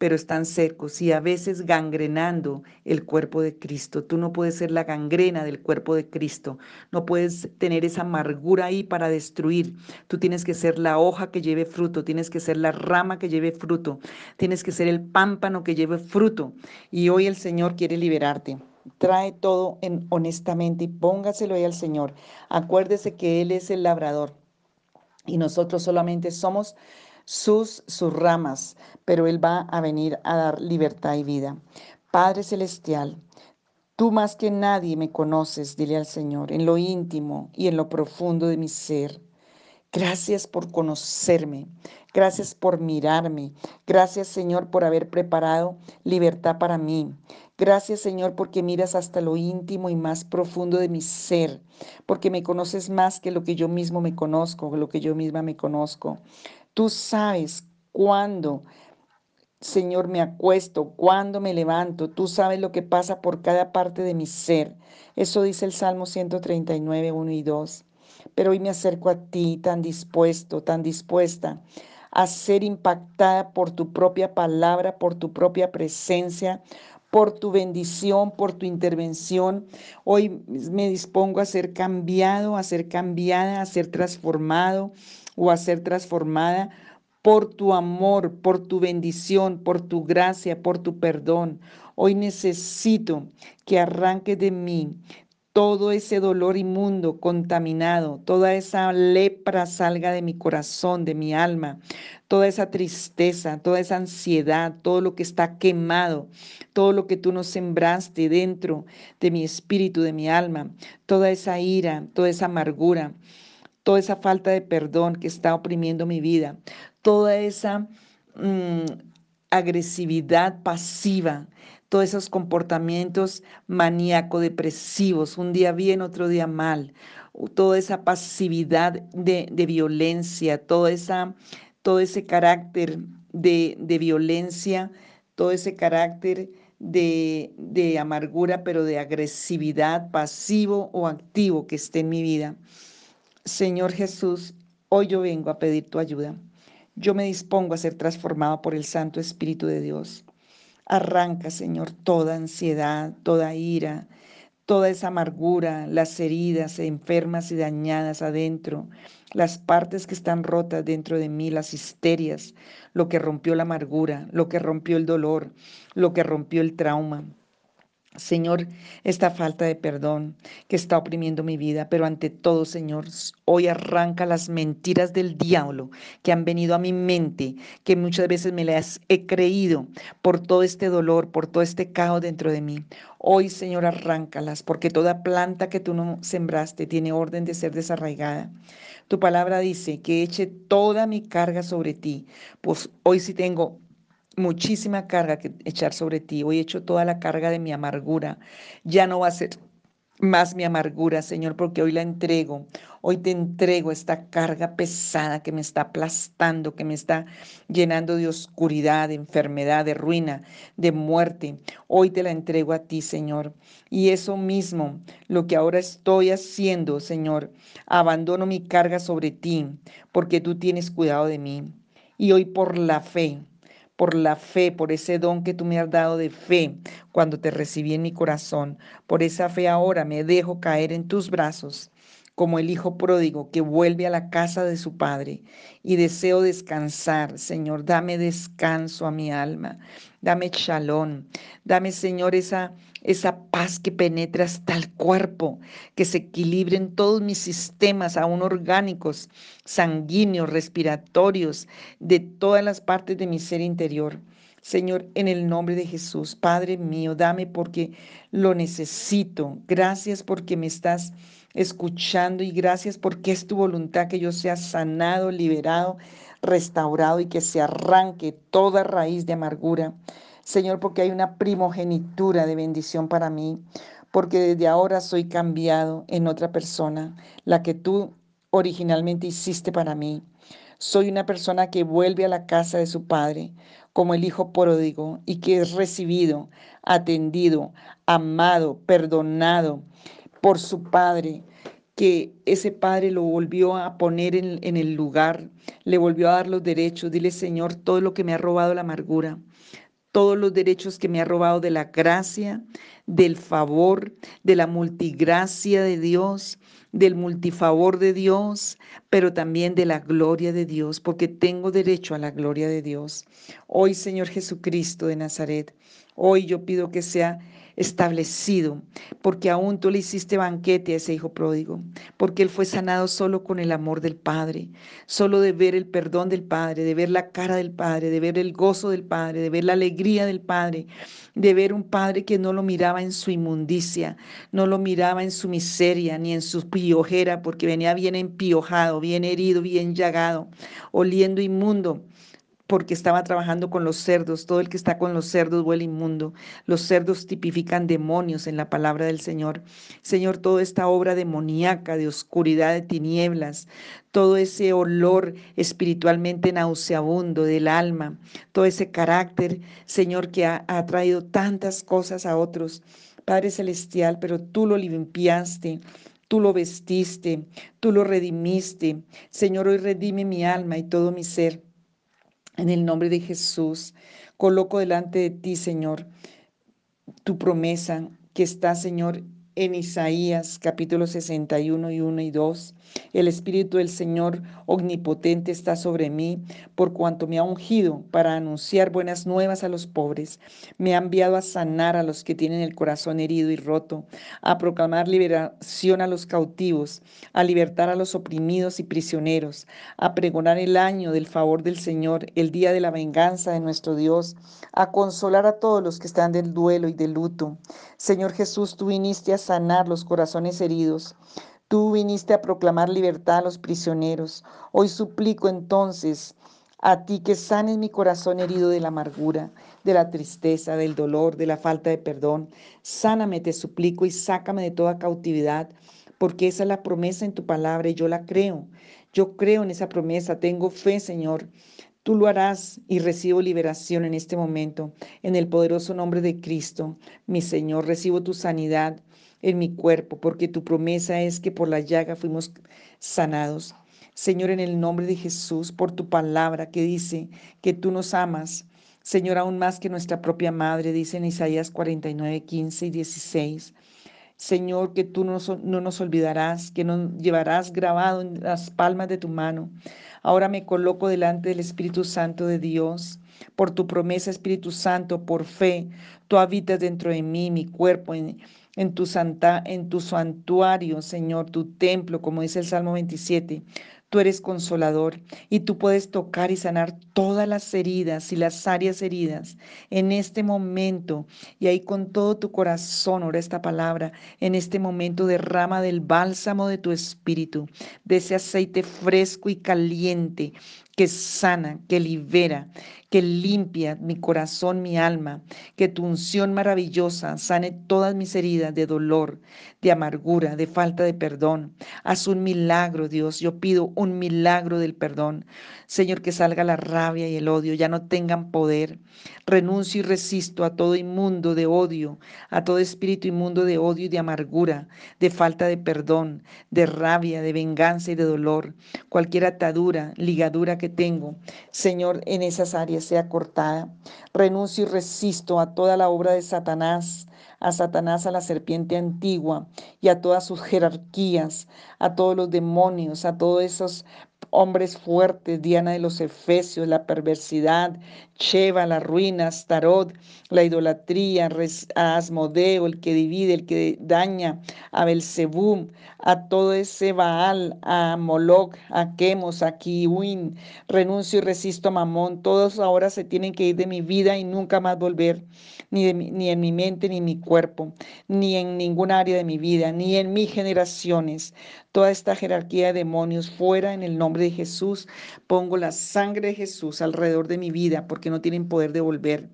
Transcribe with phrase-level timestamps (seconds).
[0.00, 4.02] pero están secos y a veces gangrenando el cuerpo de Cristo.
[4.02, 6.56] Tú no puedes ser la gangrena del cuerpo de Cristo.
[6.90, 9.76] No puedes tener esa amargura ahí para destruir.
[10.06, 13.28] Tú tienes que ser la hoja que lleve fruto, tienes que ser la rama que
[13.28, 13.98] lleve fruto,
[14.38, 16.54] tienes que ser el pámpano que lleve fruto.
[16.90, 18.56] Y hoy el Señor quiere liberarte.
[18.96, 22.14] Trae todo en, honestamente y póngaselo ahí al Señor.
[22.48, 24.32] Acuérdese que Él es el labrador
[25.26, 26.74] y nosotros solamente somos
[27.30, 31.56] sus, sus ramas, pero Él va a venir a dar libertad y vida.
[32.10, 33.22] Padre Celestial,
[33.94, 37.88] tú más que nadie me conoces, dile al Señor, en lo íntimo y en lo
[37.88, 39.20] profundo de mi ser.
[39.92, 41.68] Gracias por conocerme,
[42.12, 43.52] gracias por mirarme,
[43.86, 47.14] gracias Señor por haber preparado libertad para mí.
[47.58, 51.60] Gracias Señor porque miras hasta lo íntimo y más profundo de mi ser,
[52.06, 55.42] porque me conoces más que lo que yo mismo me conozco, lo que yo misma
[55.42, 56.18] me conozco.
[56.74, 58.62] Tú sabes cuándo,
[59.60, 62.10] Señor, me acuesto, cuándo me levanto.
[62.10, 64.76] Tú sabes lo que pasa por cada parte de mi ser.
[65.16, 67.84] Eso dice el Salmo 139, 1 y 2.
[68.34, 71.60] Pero hoy me acerco a ti tan dispuesto, tan dispuesta
[72.10, 76.62] a ser impactada por tu propia palabra, por tu propia presencia,
[77.10, 79.66] por tu bendición, por tu intervención.
[80.04, 84.92] Hoy me dispongo a ser cambiado, a ser cambiada, a ser transformado
[85.42, 86.68] o a ser transformada
[87.22, 91.60] por tu amor, por tu bendición, por tu gracia, por tu perdón.
[91.94, 93.26] Hoy necesito
[93.64, 94.98] que arranque de mí
[95.54, 101.80] todo ese dolor inmundo, contaminado, toda esa lepra salga de mi corazón, de mi alma,
[102.28, 106.28] toda esa tristeza, toda esa ansiedad, todo lo que está quemado,
[106.74, 108.84] todo lo que tú nos sembraste dentro
[109.20, 110.70] de mi espíritu, de mi alma,
[111.06, 113.14] toda esa ira, toda esa amargura,
[113.82, 116.56] toda esa falta de perdón que está oprimiendo mi vida,
[117.02, 117.88] toda esa
[118.36, 118.84] mm,
[119.50, 121.48] agresividad pasiva,
[121.88, 126.94] todos esos comportamientos maníaco-depresivos, un día bien, otro día mal,
[127.54, 131.34] toda esa pasividad de, violencia, toda esa,
[131.82, 132.98] todo ese carácter
[133.32, 134.92] de, violencia,
[135.34, 142.08] todo ese carácter de, de amargura, pero de agresividad, pasivo o activo que esté en
[142.08, 142.56] mi vida.
[143.46, 144.52] Señor Jesús,
[144.90, 146.34] hoy yo vengo a pedir tu ayuda.
[146.94, 150.26] Yo me dispongo a ser transformado por el Santo Espíritu de Dios.
[150.84, 154.08] Arranca, Señor, toda ansiedad, toda ira,
[154.66, 158.90] toda esa amargura, las heridas enfermas y dañadas adentro,
[159.32, 162.54] las partes que están rotas dentro de mí, las histerias,
[162.92, 165.54] lo que rompió la amargura, lo que rompió el dolor,
[165.94, 167.24] lo que rompió el trauma.
[168.16, 168.66] Señor,
[169.04, 170.36] esta falta de perdón
[170.66, 173.06] que está oprimiendo mi vida, pero ante todo, Señor,
[173.44, 175.90] hoy arranca las mentiras del diablo
[176.22, 179.86] que han venido a mi mente, que muchas veces me las he creído
[180.22, 182.84] por todo este dolor, por todo este caos dentro de mí.
[183.18, 188.50] Hoy, Señor, arráncalas, porque toda planta que tú no sembraste tiene orden de ser desarraigada.
[189.08, 192.26] Tu palabra dice que eche toda mi carga sobre ti.
[192.60, 193.79] Pues hoy sí tengo
[194.36, 196.42] muchísima carga que echar sobre ti.
[196.42, 198.38] Hoy he hecho toda la carga de mi amargura.
[198.84, 199.50] Ya no va a ser
[200.20, 202.66] más mi amargura, Señor, porque hoy la entrego.
[203.00, 207.24] Hoy te entrego esta carga pesada que me está aplastando, que me está
[207.68, 210.42] llenando de oscuridad, de enfermedad, de ruina,
[210.76, 211.58] de muerte.
[211.88, 213.54] Hoy te la entrego a ti, Señor.
[213.88, 217.50] Y eso mismo, lo que ahora estoy haciendo, Señor,
[217.86, 219.66] abandono mi carga sobre ti,
[220.12, 221.72] porque tú tienes cuidado de mí.
[222.18, 223.40] Y hoy por la fe,
[224.00, 226.78] por la fe, por ese don que tú me has dado de fe
[227.12, 228.78] cuando te recibí en mi corazón.
[229.06, 231.90] Por esa fe ahora me dejo caer en tus brazos
[232.34, 235.42] como el hijo pródigo que vuelve a la casa de su padre
[235.82, 237.38] y deseo descansar.
[237.38, 239.78] Señor, dame descanso a mi alma,
[240.20, 241.28] dame chalón,
[241.64, 242.72] dame, Señor, esa,
[243.02, 245.60] esa paz que penetra hasta el cuerpo,
[245.94, 249.28] que se equilibren todos mis sistemas, aún orgánicos,
[249.64, 254.20] sanguíneos, respiratorios, de todas las partes de mi ser interior.
[254.62, 257.92] Señor, en el nombre de Jesús, Padre mío, dame porque
[258.30, 259.58] lo necesito.
[259.66, 261.14] Gracias porque me estás
[261.54, 265.96] escuchando y gracias porque es tu voluntad que yo sea sanado, liberado,
[266.42, 269.92] restaurado y que se arranque toda raíz de amargura.
[270.42, 273.62] Señor, porque hay una primogenitura de bendición para mí,
[274.10, 278.14] porque desde ahora soy cambiado en otra persona, la que tú
[278.50, 280.22] originalmente hiciste para mí.
[280.78, 283.52] Soy una persona que vuelve a la casa de su padre
[283.92, 286.48] como el hijo pródigo y que es recibido,
[286.82, 287.72] atendido,
[288.06, 289.82] amado, perdonado
[290.40, 291.44] por su padre,
[292.00, 295.50] que ese padre lo volvió a poner en, el lugar,
[295.84, 297.10] le volvió a dar los derechos.
[297.10, 299.38] Dile, Señor, todo lo que me ha robado la amargura,
[300.10, 302.64] todos los derechos que me ha robado de la gracia,
[303.04, 304.14] del favor,
[304.44, 306.58] de la multigracia de Dios,
[306.92, 308.78] del multifavor de Dios,
[309.10, 313.26] pero también de la gloria de Dios, porque tengo derecho a la gloria de Dios.
[313.66, 315.74] Hoy, Señor Jesucristo de Nazaret,
[316.14, 317.40] hoy yo pido que sea
[317.80, 318.82] establecido,
[319.22, 321.82] porque aún tú le hiciste banquete a ese hijo pródigo,
[322.18, 324.68] porque él fue sanado solo con el amor del Padre,
[325.06, 328.36] solo de ver el perdón del Padre, de ver la cara del Padre, de ver
[328.36, 330.88] el gozo del Padre, de ver la alegría del Padre,
[331.34, 334.18] de ver un Padre que no lo miraba en su inmundicia,
[334.52, 339.24] no lo miraba en su miseria, ni en su piojera, porque venía bien empiojado, bien
[339.24, 340.48] herido, bien llagado,
[340.92, 342.02] oliendo inmundo
[342.70, 344.46] porque estaba trabajando con los cerdos.
[344.46, 346.32] Todo el que está con los cerdos huele inmundo.
[346.66, 349.64] Los cerdos tipifican demonios en la palabra del Señor.
[350.02, 353.66] Señor, toda esta obra demoníaca, de oscuridad, de tinieblas,
[354.12, 358.16] todo ese olor espiritualmente nauseabundo del alma,
[358.52, 362.84] todo ese carácter, Señor, que ha, ha traído tantas cosas a otros.
[363.24, 365.80] Padre Celestial, pero tú lo limpiaste,
[366.28, 367.42] tú lo vestiste,
[367.80, 369.02] tú lo redimiste.
[369.30, 371.64] Señor, hoy redime mi alma y todo mi ser.
[372.60, 373.94] En el nombre de Jesús,
[374.36, 376.06] coloco delante de ti, Señor,
[377.24, 379.22] tu promesa que está, Señor,
[379.56, 382.74] en Isaías capítulo 61 y 1 y 2.
[383.12, 386.42] El Espíritu del Señor omnipotente está sobre mí,
[386.74, 390.40] por cuanto me ha ungido para anunciar buenas nuevas a los pobres.
[390.78, 394.04] Me ha enviado a sanar a los que tienen el corazón herido y roto,
[394.42, 397.02] a proclamar liberación a los cautivos,
[397.32, 399.66] a libertar a los oprimidos y prisioneros,
[399.96, 403.94] a pregonar el año del favor del Señor, el día de la venganza de nuestro
[403.94, 404.36] Dios,
[404.72, 407.58] a consolar a todos los que están del duelo y del luto.
[408.00, 411.16] Señor Jesús, tú viniste a sanar los corazones heridos.
[411.68, 414.42] Tú viniste a proclamar libertad a los prisioneros.
[414.72, 416.34] Hoy suplico entonces
[416.80, 419.52] a ti que sanes mi corazón herido de la amargura,
[419.84, 422.48] de la tristeza, del dolor, de la falta de perdón.
[422.80, 425.68] Sáname, te suplico, y sácame de toda cautividad,
[426.16, 428.66] porque esa es la promesa en tu palabra y yo la creo.
[429.12, 431.50] Yo creo en esa promesa, tengo fe, Señor.
[432.10, 434.92] Tú lo harás y recibo liberación en este momento,
[435.22, 436.98] en el poderoso nombre de Cristo.
[437.28, 439.00] Mi Señor, recibo tu sanidad,
[439.42, 442.52] en mi cuerpo, porque tu promesa es que por la llaga fuimos
[442.98, 443.76] sanados.
[444.12, 447.28] Señor, en el nombre de Jesús, por tu palabra que dice
[447.60, 448.66] que tú nos amas,
[449.04, 453.72] Señor, aún más que nuestra propia madre, dice en Isaías 49, 15 y 16.
[454.40, 459.18] Señor, que tú no, no, nos olvidarás, que nos llevarás grabado en las palmas de
[459.18, 459.68] tu mano.
[460.22, 463.20] Ahora me coloco delante del Espíritu Santo de Dios.
[463.54, 465.90] Por tu promesa, Espíritu Santo, por fe,
[466.26, 468.38] tú habitas dentro de mí, mi cuerpo, en,
[468.76, 473.62] en tu, santa, en tu santuario, Señor, tu templo, como dice el Salmo 27.
[474.10, 475.20] Tú eres consolador
[475.50, 479.56] y tú puedes tocar y sanar todas las heridas y las áreas heridas
[479.88, 481.26] en este momento.
[481.60, 486.66] Y ahí con todo tu corazón, ora esta palabra, en este momento derrama del bálsamo
[486.66, 487.68] de tu espíritu,
[488.04, 490.54] de ese aceite fresco y caliente
[491.00, 492.68] que sana, que libera,
[493.08, 495.42] que limpia mi corazón, mi alma,
[495.74, 499.40] que tu unción maravillosa sane todas mis heridas de dolor,
[499.80, 501.74] de amargura, de falta de perdón.
[502.04, 503.40] Haz un milagro, Dios.
[503.40, 505.46] Yo pido un milagro del perdón.
[505.86, 508.98] Señor, que salga la rabia y el odio, ya no tengan poder.
[509.46, 512.18] Renuncio y resisto a todo inmundo de odio,
[512.50, 514.86] a todo espíritu inmundo de odio y de amargura,
[515.18, 518.74] de falta de perdón, de rabia, de venganza y de dolor.
[519.08, 521.36] Cualquier atadura, ligadura que tengo,
[521.70, 523.88] Señor, en esas áreas sea cortada.
[524.34, 527.26] Renuncio y resisto a toda la obra de Satanás,
[527.60, 529.66] a Satanás, a la serpiente antigua
[530.00, 534.04] y a todas sus jerarquías, a todos los demonios, a todos esos
[534.50, 537.98] hombres fuertes, Diana de los Efesios, la perversidad,
[538.38, 540.14] Sheva, la ruina, Starot,
[540.48, 541.48] la idolatría,
[541.94, 544.60] Asmodeo, el que divide, el que daña,
[544.92, 550.56] a Belzebum, a todo ese Baal, a Moloch, a Quemos, a Kiwin,
[550.88, 554.44] renuncio y resisto a Mamón, todos ahora se tienen que ir de mi vida y
[554.44, 555.44] nunca más volver,
[555.90, 557.92] ni, ni en mi mente, ni en mi cuerpo,
[558.28, 561.54] ni en ningún área de mi vida, ni en mis generaciones.
[561.92, 565.08] Toda esta jerarquía de demonios fuera en el nombre de Jesús.
[565.48, 569.48] Pongo la sangre de Jesús alrededor de mi vida porque no tienen poder de volver.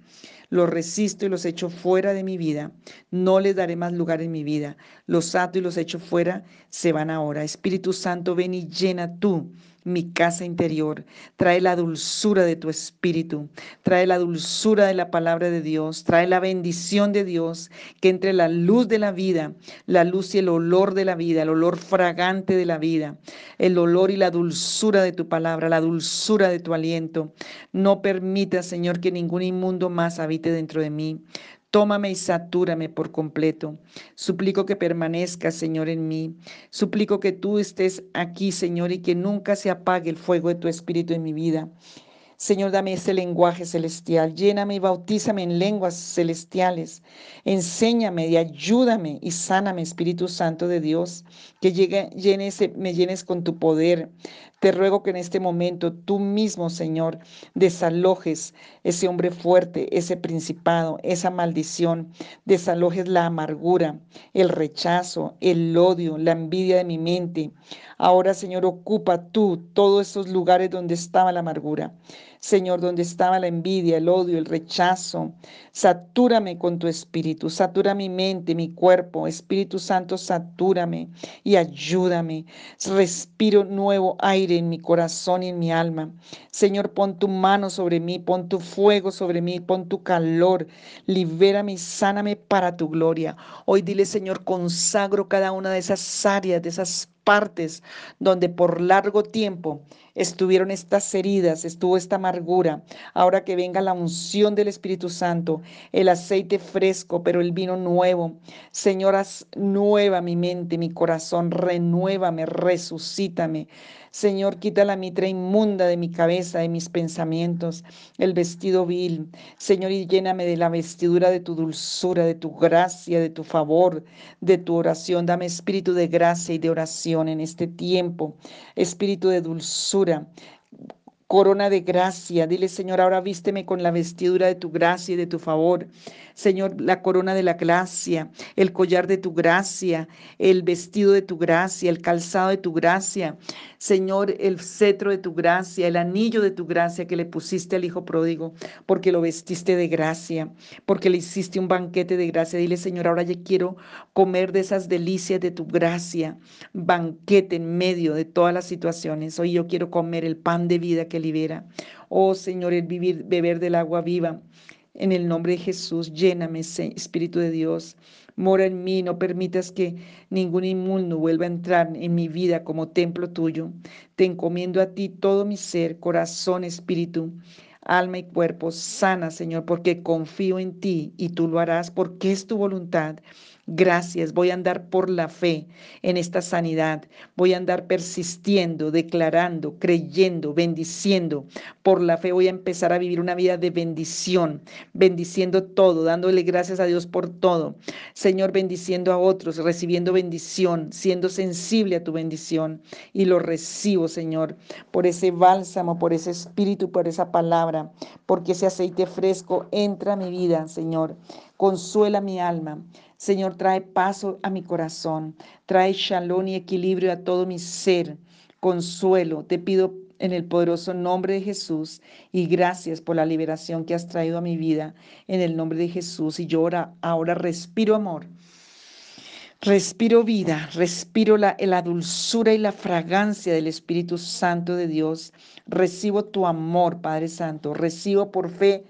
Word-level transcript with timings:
Los 0.51 0.69
resisto 0.69 1.25
y 1.25 1.31
los 1.31 1.47
echo 1.47 1.71
fuera 1.71 2.13
de 2.13 2.25
mi 2.25 2.37
vida. 2.37 2.73
No 3.11 3.41
les 3.41 3.57
daré 3.57 3.75
más 3.75 3.95
lugar 3.95 4.21
en 4.21 4.33
mi 4.33 4.45
vida. 4.45 4.77
Los 5.07 5.35
ato 5.35 5.59
y 5.59 5.63
los 5.63 5.79
echo 5.79 5.99
fuera. 5.99 6.45
Se 6.69 6.93
van 6.93 7.09
ahora. 7.09 7.43
Espíritu 7.43 7.95
Santo, 7.95 8.35
ven 8.35 8.53
y 8.53 8.69
llena 8.69 9.19
tú 9.19 9.51
mi 9.87 10.11
casa 10.13 10.45
interior. 10.45 11.05
Trae 11.37 11.61
la 11.61 11.77
dulzura 11.77 12.45
de 12.45 12.57
tu 12.57 12.69
espíritu. 12.69 13.49
Trae 13.83 14.07
la 14.07 14.19
dulzura 14.19 14.87
de 14.87 14.95
la 14.95 15.11
palabra 15.11 15.49
de 15.49 15.63
Dios. 15.63 16.05
Trae 16.05 16.27
la 16.27 16.41
bendición 16.41 17.13
de 17.13 17.25
Dios. 17.25 17.71
Que 18.01 18.09
entre 18.09 18.33
la 18.33 18.49
luz 18.49 18.89
de 18.89 18.99
la 18.99 19.13
vida, 19.13 19.55
la 19.87 20.05
luz 20.05 20.35
y 20.35 20.39
el 20.39 20.49
olor 20.49 20.95
de 20.95 21.05
la 21.05 21.15
vida, 21.15 21.43
el 21.43 21.51
olor 21.51 21.79
fragante 21.79 22.57
de 22.57 22.67
la 22.67 22.79
vida, 22.79 23.17
el 23.59 23.79
olor 23.79 24.11
y 24.11 24.17
la 24.17 24.31
dulzura 24.31 25.03
de 25.03 25.13
tu 25.13 25.29
palabra, 25.29 25.69
la 25.69 25.81
dulzura 25.81 26.49
de 26.49 26.59
tu 26.59 26.75
aliento. 26.75 27.33
No 27.73 28.03
permita, 28.03 28.63
Señor, 28.63 29.01
que 29.01 29.13
ningún 29.13 29.43
inmundo 29.43 29.89
más 29.89 30.19
habite 30.19 30.51
dentro 30.51 30.83
de 30.83 30.91
mí. 30.91 31.21
Tómame 31.71 32.11
y 32.11 32.15
satúrame 32.15 32.89
por 32.89 33.13
completo. 33.13 33.79
Suplico 34.15 34.65
que 34.67 34.77
permanezca, 34.77 35.51
Señor, 35.51 35.89
en 35.89 36.09
mí. 36.09 36.37
Suplico 36.71 37.21
que 37.21 37.33
tú 37.33 37.59
estés 37.59 38.05
aquí, 38.15 38.53
Señor, 38.53 38.93
y 38.93 38.99
que 39.03 39.15
nunca 39.15 39.57
se 39.57 39.71
apague 39.71 40.11
el 40.11 40.17
fuego 40.17 40.49
de 40.49 40.55
tu 40.55 40.69
Espíritu 40.69 41.13
en 41.13 41.23
mi 41.23 41.33
vida. 41.33 41.69
Señor, 42.39 42.71
dame 42.71 42.93
ese 42.93 43.15
lenguaje 43.15 43.65
celestial. 43.65 44.35
Lléname 44.35 44.75
y 44.75 44.79
bautízame 44.79 45.43
en 45.43 45.59
lenguas 45.59 45.95
celestiales. 45.95 47.03
Enséñame 47.47 48.29
y 48.29 48.37
ayúdame 48.37 49.19
y 49.23 49.31
sáname, 49.31 49.81
Espíritu 49.81 50.29
Santo 50.29 50.69
de 50.69 50.81
Dios. 50.81 51.25
Que 51.63 51.73
llegue, 51.73 52.11
me 52.77 52.93
llenes 52.93 53.25
con 53.25 53.43
tu 53.43 53.59
poder. 53.59 54.11
Te 54.61 54.73
ruego 54.73 55.03
que 55.03 55.11
en 55.11 55.17
este 55.17 55.41
momento 55.41 55.93
tú 55.93 56.19
mismo, 56.19 56.69
Señor, 56.69 57.19
desalojes 57.55 58.55
ese 58.85 59.09
hombre 59.09 59.31
fuerte, 59.31 59.97
ese 59.97 60.17
principado, 60.17 60.99
esa 61.03 61.31
maldición. 61.31 62.13
Desalojes 62.45 63.09
la 63.09 63.27
amargura, 63.27 63.99
el 64.35 64.51
rechazo, 64.51 65.37
el 65.41 65.77
odio, 65.77 66.19
la 66.19 66.33
envidia 66.33 66.77
de 66.77 66.85
mi 66.85 66.99
mente. 66.99 67.51
Ahora, 67.99 68.35
Señor, 68.35 68.67
ocupa 68.67 69.29
tú 69.31 69.71
todos 69.73 70.09
esos 70.09 70.29
lugares 70.29 70.71
donde 70.71 70.95
estaba 70.95 71.33
la 71.33 71.41
amargura. 71.41 71.95
Señor, 72.41 72.81
donde 72.81 73.03
estaba 73.03 73.39
la 73.39 73.47
envidia, 73.47 73.97
el 73.99 74.09
odio, 74.09 74.39
el 74.39 74.45
rechazo. 74.45 75.33
Satúrame 75.73 76.59
con 76.59 76.79
tu 76.79 76.87
espíritu, 76.89 77.51
satura 77.51 77.95
mi 77.95 78.09
mente, 78.09 78.55
mi 78.55 78.71
cuerpo. 78.73 79.27
Espíritu 79.27 79.79
Santo, 79.79 80.17
satúrame 80.17 81.09
y 81.45 81.57
ayúdame. 81.57 82.47
Respiro 82.87 83.65
nuevo 83.65 84.17
aire 84.21 84.57
en 84.57 84.69
mi 84.69 84.79
corazón 84.79 85.43
y 85.43 85.49
en 85.49 85.59
mi 85.59 85.73
alma. 85.73 86.11
Señor, 86.51 86.93
pon 86.93 87.19
tu 87.19 87.29
mano 87.29 87.71
sobre 87.71 88.01
mí, 88.01 88.19
pon 88.19 88.49
tu 88.49 88.61
fuego 88.61 89.11
sobre 89.11 89.41
mí, 89.43 89.61
pon 89.61 89.89
tu 89.89 90.03
calor. 90.03 90.67
Libérame 91.07 91.73
y 91.73 91.79
sáname 91.79 92.37
para 92.37 92.77
tu 92.77 92.89
gloria. 92.89 93.37
Hoy 93.65 93.83
dile, 93.83 94.07
Señor, 94.07 94.45
consagro 94.45 95.29
cada 95.29 95.53
una 95.53 95.71
de 95.71 95.79
esas 95.79 96.25
áreas, 96.27 96.63
de 96.63 96.69
esas 96.69 97.09
partes 97.27 97.83
donde 98.21 98.49
por 98.49 98.81
largo 98.81 99.25
tiempo 99.25 99.83
estuvieron 100.17 100.71
estas 100.73 101.15
heridas, 101.15 101.65
estuvo 101.65 101.97
esta 101.97 102.17
amargura. 102.17 102.83
Ahora 103.15 103.45
que 103.45 103.55
venga 103.55 103.81
la 103.81 103.93
unción 103.93 104.55
del 104.57 104.67
Espíritu 104.67 105.09
Santo, 105.09 105.63
el 105.93 106.09
aceite 106.09 106.59
fresco, 106.59 107.23
pero 107.23 107.41
el 107.41 107.53
vino 107.53 107.77
nuevo. 107.77 108.33
Señoras, 108.73 109.47
nueva 109.55 110.21
mi 110.23 110.35
mente, 110.35 110.79
mi 110.79 110.91
corazón, 110.91 111.51
renuévame, 111.51 112.47
resucítame. 112.47 113.69
Señor, 114.11 114.57
quita 114.57 114.87
la 114.87 114.97
mitra 114.97 115.29
inmunda 115.29 115.87
de 115.87 115.99
mi 115.99 116.11
cabeza, 116.11 116.61
de 116.61 116.71
mis 116.71 116.89
pensamientos, 116.89 117.85
el 118.17 118.33
vestido 118.33 118.87
vil. 118.87 119.29
Señor, 119.59 119.93
y 119.93 120.07
lléname 120.07 120.47
de 120.47 120.57
la 120.57 120.71
vestidura 120.71 121.31
de 121.31 121.41
tu 121.41 121.55
dulzura, 121.55 122.25
de 122.25 122.35
tu 122.35 122.55
gracia, 122.55 123.21
de 123.21 123.29
tu 123.29 123.45
favor, 123.45 124.03
de 124.41 124.57
tu 124.57 124.75
oración. 124.75 125.27
Dame 125.27 125.45
espíritu 125.45 125.93
de 125.93 126.09
gracia 126.09 126.55
y 126.55 126.59
de 126.59 126.71
oración 126.71 127.29
en 127.29 127.41
este 127.41 127.67
tiempo, 127.67 128.35
espíritu 128.75 129.29
de 129.29 129.43
dulzura 129.43 130.06
cultura. 130.07 130.27
Corona 131.27 131.71
de 131.71 131.81
gracia. 131.81 132.47
Dile, 132.47 132.69
Señor, 132.69 133.01
ahora 133.01 133.21
vísteme 133.21 133.65
con 133.67 133.83
la 133.83 133.91
vestidura 133.91 134.47
de 134.47 134.55
tu 134.55 134.71
gracia 134.71 135.15
y 135.15 135.17
de 135.17 135.27
tu 135.27 135.39
favor. 135.39 135.89
Señor, 136.35 136.81
la 136.81 137.01
corona 137.01 137.35
de 137.35 137.43
la 137.43 137.55
gracia, 137.55 138.31
el 138.57 138.73
collar 138.73 139.07
de 139.07 139.17
tu 139.17 139.33
gracia, 139.33 140.07
el 140.39 140.63
vestido 140.63 141.13
de 141.13 141.23
tu 141.23 141.39
gracia, 141.39 141.89
el 141.89 142.03
calzado 142.03 142.51
de 142.51 142.59
tu 142.59 142.73
gracia. 142.75 143.39
Señor, 143.79 144.35
el 144.39 144.61
cetro 144.61 145.11
de 145.11 145.19
tu 145.19 145.35
gracia, 145.35 145.89
el 145.89 145.97
anillo 145.97 146.43
de 146.43 146.51
tu 146.51 146.67
gracia 146.67 147.07
que 147.07 147.17
le 147.17 147.25
pusiste 147.25 147.77
al 147.77 147.85
Hijo 147.85 148.05
pródigo, 148.05 148.53
porque 148.85 149.13
lo 149.13 149.21
vestiste 149.21 149.77
de 149.77 149.89
gracia, 149.89 150.53
porque 150.85 151.11
le 151.11 151.19
hiciste 151.19 151.59
un 151.59 151.69
banquete 151.69 152.17
de 152.17 152.27
gracia. 152.27 152.59
Dile, 152.59 152.77
Señor, 152.77 153.09
ahora 153.09 153.23
ya 153.23 153.35
quiero 153.43 153.77
comer 154.13 154.53
de 154.53 154.61
esas 154.61 154.89
delicias 154.89 155.41
de 155.41 155.51
tu 155.51 155.67
gracia, 155.67 156.39
banquete 156.75 157.57
en 157.57 157.79
medio 157.79 158.15
de 158.15 158.27
todas 158.27 158.53
las 158.53 158.67
situaciones. 158.67 159.39
Hoy 159.39 159.53
yo 159.53 159.67
quiero 159.67 159.91
comer 159.91 160.25
el 160.25 160.37
pan 160.37 160.69
de 160.69 160.79
vida 160.79 161.09
libera. 161.21 161.67
Oh 162.09 162.35
Señor, 162.35 162.73
el 162.73 162.87
vivir, 162.87 163.25
beber 163.25 163.61
del 163.61 163.75
agua 163.75 164.03
viva. 164.03 164.41
En 164.95 165.13
el 165.13 165.29
nombre 165.29 165.53
de 165.53 165.59
Jesús, 165.59 166.13
lléname, 166.13 166.61
Espíritu 166.61 167.39
de 167.39 167.51
Dios. 167.51 167.97
Mora 168.37 168.65
en 168.67 168.85
mí, 168.85 169.03
no 169.03 169.19
permitas 169.19 169.73
que 169.73 169.97
ningún 170.31 170.65
inmundo 170.65 171.19
vuelva 171.19 171.45
a 171.45 171.49
entrar 171.49 171.93
en 171.95 172.15
mi 172.15 172.29
vida 172.29 172.65
como 172.65 172.89
templo 172.89 173.31
tuyo. 173.31 173.71
Te 174.15 174.25
encomiendo 174.25 174.81
a 174.81 174.95
ti 174.95 175.09
todo 175.09 175.45
mi 175.45 175.57
ser, 175.57 175.99
corazón, 175.99 176.65
espíritu, 176.65 177.33
alma 177.83 178.19
y 178.19 178.25
cuerpo. 178.25 178.71
Sana, 178.71 179.31
Señor, 179.31 179.65
porque 179.65 180.03
confío 180.03 180.59
en 180.59 180.81
ti 180.81 181.15
y 181.17 181.31
tú 181.31 181.49
lo 181.49 181.61
harás 181.61 181.91
porque 181.91 182.33
es 182.33 182.47
tu 182.47 182.57
voluntad. 182.59 183.17
Gracias, 183.69 184.33
voy 184.33 184.51
a 184.51 184.55
andar 184.55 184.89
por 184.91 185.11
la 185.11 185.29
fe 185.29 185.67
en 186.03 186.17
esta 186.17 186.41
sanidad. 186.41 187.03
Voy 187.35 187.53
a 187.53 187.57
andar 187.57 187.89
persistiendo, 187.89 188.93
declarando, 188.93 189.75
creyendo, 189.81 190.55
bendiciendo. 190.55 191.47
Por 191.83 192.01
la 192.01 192.17
fe 192.17 192.31
voy 192.31 192.47
a 192.47 192.51
empezar 192.51 192.93
a 192.93 192.99
vivir 192.99 193.19
una 193.19 193.35
vida 193.35 193.57
de 193.57 193.71
bendición, 193.71 194.63
bendiciendo 194.93 195.65
todo, 195.65 196.05
dándole 196.05 196.45
gracias 196.45 196.79
a 196.79 196.85
Dios 196.85 197.09
por 197.09 197.29
todo. 197.29 197.75
Señor, 198.15 198.53
bendiciendo 198.53 199.13
a 199.13 199.19
otros, 199.19 199.57
recibiendo 199.57 200.13
bendición, 200.13 200.93
siendo 200.93 201.29
sensible 201.29 201.97
a 201.97 202.05
tu 202.05 202.13
bendición. 202.13 202.81
Y 203.13 203.25
lo 203.25 203.41
recibo, 203.41 204.07
Señor, 204.07 204.57
por 204.93 205.09
ese 205.09 205.33
bálsamo, 205.33 205.99
por 205.99 206.13
ese 206.13 206.31
espíritu, 206.31 206.93
por 206.93 207.09
esa 207.09 207.33
palabra, 207.33 207.91
porque 208.27 208.53
ese 208.53 208.67
aceite 208.67 209.07
fresco 209.07 209.67
entra 209.73 210.13
a 210.13 210.17
mi 210.17 210.31
vida, 210.31 210.69
Señor. 210.69 211.17
Consuela 211.57 212.21
mi 212.21 212.39
alma. 212.39 212.79
Señor, 213.17 213.57
trae 213.57 213.81
paso 213.81 214.39
a 214.43 214.51
mi 214.51 214.63
corazón, 214.63 215.37
trae 215.65 215.93
shalom 215.93 216.49
y 216.49 216.55
equilibrio 216.55 217.13
a 217.13 217.17
todo 217.17 217.47
mi 217.47 217.59
ser, 217.59 218.19
consuelo. 218.61 219.45
Te 219.45 219.59
pido 219.59 219.95
en 220.19 220.33
el 220.33 220.45
poderoso 220.45 220.95
nombre 220.95 221.35
de 221.35 221.43
Jesús 221.43 222.01
y 222.33 222.47
gracias 222.47 223.01
por 223.01 223.17
la 223.17 223.27
liberación 223.27 223.85
que 223.85 223.95
has 223.95 224.09
traído 224.09 224.39
a 224.39 224.43
mi 224.43 224.57
vida 224.57 224.95
en 225.29 225.41
el 225.41 225.57
nombre 225.57 225.79
de 225.79 225.89
Jesús. 225.89 226.41
Y 226.41 226.47
yo 226.47 226.61
ahora, 226.61 226.95
ahora 227.01 227.35
respiro 227.35 227.95
amor. 227.95 228.27
Respiro 229.63 230.23
vida, 230.23 230.69
respiro 230.75 231.39
la, 231.39 231.57
la 231.59 231.81
dulzura 231.81 232.53
y 232.53 232.59
la 232.59 232.73
fragancia 232.73 233.55
del 233.55 233.67
Espíritu 233.67 234.19
Santo 234.19 234.77
de 234.77 234.87
Dios. 234.87 235.33
Recibo 235.67 236.25
tu 236.25 236.47
amor, 236.47 237.01
Padre 237.01 237.29
Santo. 237.29 237.73
Recibo 237.73 238.31
por 238.31 238.51
fe 238.51 238.85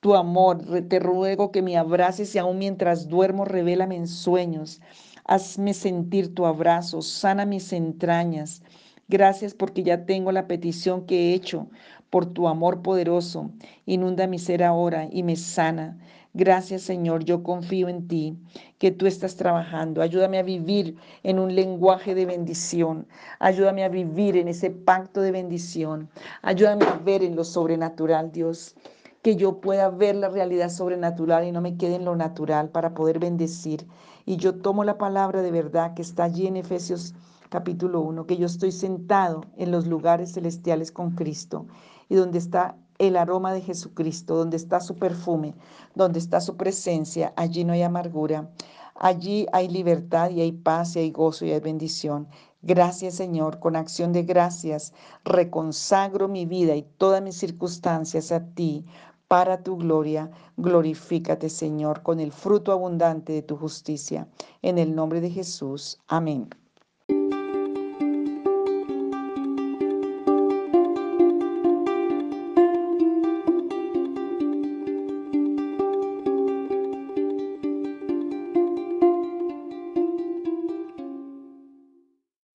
tu 0.00 0.14
amor. 0.14 0.62
Te 0.88 0.98
ruego 0.98 1.52
que 1.52 1.62
me 1.62 1.76
abraces 1.76 2.34
y 2.34 2.38
aún 2.38 2.58
mientras 2.58 3.08
duermo, 3.08 3.44
revélame 3.44 3.96
en 3.96 4.08
sueños. 4.08 4.80
Hazme 5.24 5.74
sentir 5.74 6.34
tu 6.34 6.46
abrazo, 6.46 7.02
sana 7.02 7.46
mis 7.46 7.72
entrañas. 7.72 8.62
Gracias 9.08 9.54
porque 9.54 9.82
ya 9.82 10.06
tengo 10.06 10.32
la 10.32 10.46
petición 10.46 11.04
que 11.06 11.30
he 11.30 11.34
hecho 11.34 11.68
por 12.10 12.26
tu 12.26 12.48
amor 12.48 12.82
poderoso. 12.82 13.50
Inunda 13.86 14.26
mi 14.26 14.38
ser 14.38 14.62
ahora 14.64 15.08
y 15.10 15.22
me 15.22 15.36
sana. 15.36 15.98
Gracias 16.32 16.82
Señor, 16.82 17.24
yo 17.24 17.42
confío 17.42 17.88
en 17.88 18.06
ti, 18.06 18.38
que 18.78 18.92
tú 18.92 19.06
estás 19.06 19.36
trabajando. 19.36 20.00
Ayúdame 20.00 20.38
a 20.38 20.44
vivir 20.44 20.96
en 21.24 21.40
un 21.40 21.54
lenguaje 21.54 22.14
de 22.14 22.24
bendición. 22.24 23.06
Ayúdame 23.40 23.84
a 23.84 23.88
vivir 23.88 24.36
en 24.36 24.46
ese 24.48 24.70
pacto 24.70 25.20
de 25.20 25.32
bendición. 25.32 26.08
Ayúdame 26.42 26.84
a 26.84 26.94
ver 26.98 27.24
en 27.24 27.34
lo 27.34 27.44
sobrenatural, 27.44 28.30
Dios 28.30 28.76
que 29.22 29.36
yo 29.36 29.60
pueda 29.60 29.90
ver 29.90 30.16
la 30.16 30.28
realidad 30.28 30.70
sobrenatural 30.70 31.46
y 31.46 31.52
no 31.52 31.60
me 31.60 31.76
quede 31.76 31.96
en 31.96 32.04
lo 32.04 32.16
natural 32.16 32.70
para 32.70 32.94
poder 32.94 33.18
bendecir. 33.18 33.86
Y 34.24 34.36
yo 34.36 34.54
tomo 34.54 34.84
la 34.84 34.98
palabra 34.98 35.42
de 35.42 35.50
verdad 35.50 35.94
que 35.94 36.02
está 36.02 36.24
allí 36.24 36.46
en 36.46 36.56
Efesios 36.56 37.14
capítulo 37.50 38.00
1, 38.00 38.26
que 38.26 38.36
yo 38.36 38.46
estoy 38.46 38.72
sentado 38.72 39.44
en 39.56 39.72
los 39.72 39.86
lugares 39.86 40.32
celestiales 40.32 40.92
con 40.92 41.10
Cristo 41.10 41.66
y 42.08 42.14
donde 42.14 42.38
está 42.38 42.76
el 42.98 43.16
aroma 43.16 43.52
de 43.52 43.60
Jesucristo, 43.60 44.36
donde 44.36 44.56
está 44.56 44.80
su 44.80 44.96
perfume, 44.96 45.54
donde 45.94 46.18
está 46.18 46.40
su 46.40 46.56
presencia, 46.56 47.32
allí 47.36 47.64
no 47.64 47.72
hay 47.72 47.82
amargura, 47.82 48.50
allí 48.94 49.46
hay 49.52 49.68
libertad 49.68 50.30
y 50.30 50.42
hay 50.42 50.52
paz 50.52 50.94
y 50.94 51.00
hay 51.00 51.10
gozo 51.10 51.44
y 51.44 51.52
hay 51.52 51.60
bendición. 51.60 52.28
Gracias 52.62 53.14
Señor, 53.14 53.58
con 53.58 53.74
acción 53.74 54.12
de 54.12 54.22
gracias, 54.22 54.92
reconsagro 55.24 56.28
mi 56.28 56.44
vida 56.44 56.76
y 56.76 56.82
todas 56.82 57.22
mis 57.22 57.36
circunstancias 57.36 58.32
a 58.32 58.44
ti 58.44 58.84
para 59.30 59.62
tu 59.62 59.76
gloria. 59.76 60.28
Glorifícate, 60.56 61.50
Señor, 61.50 62.02
con 62.02 62.18
el 62.18 62.32
fruto 62.32 62.72
abundante 62.72 63.32
de 63.32 63.42
tu 63.42 63.56
justicia. 63.56 64.26
En 64.60 64.76
el 64.76 64.96
nombre 64.96 65.20
de 65.20 65.30
Jesús. 65.30 66.00
Amén. 66.08 66.50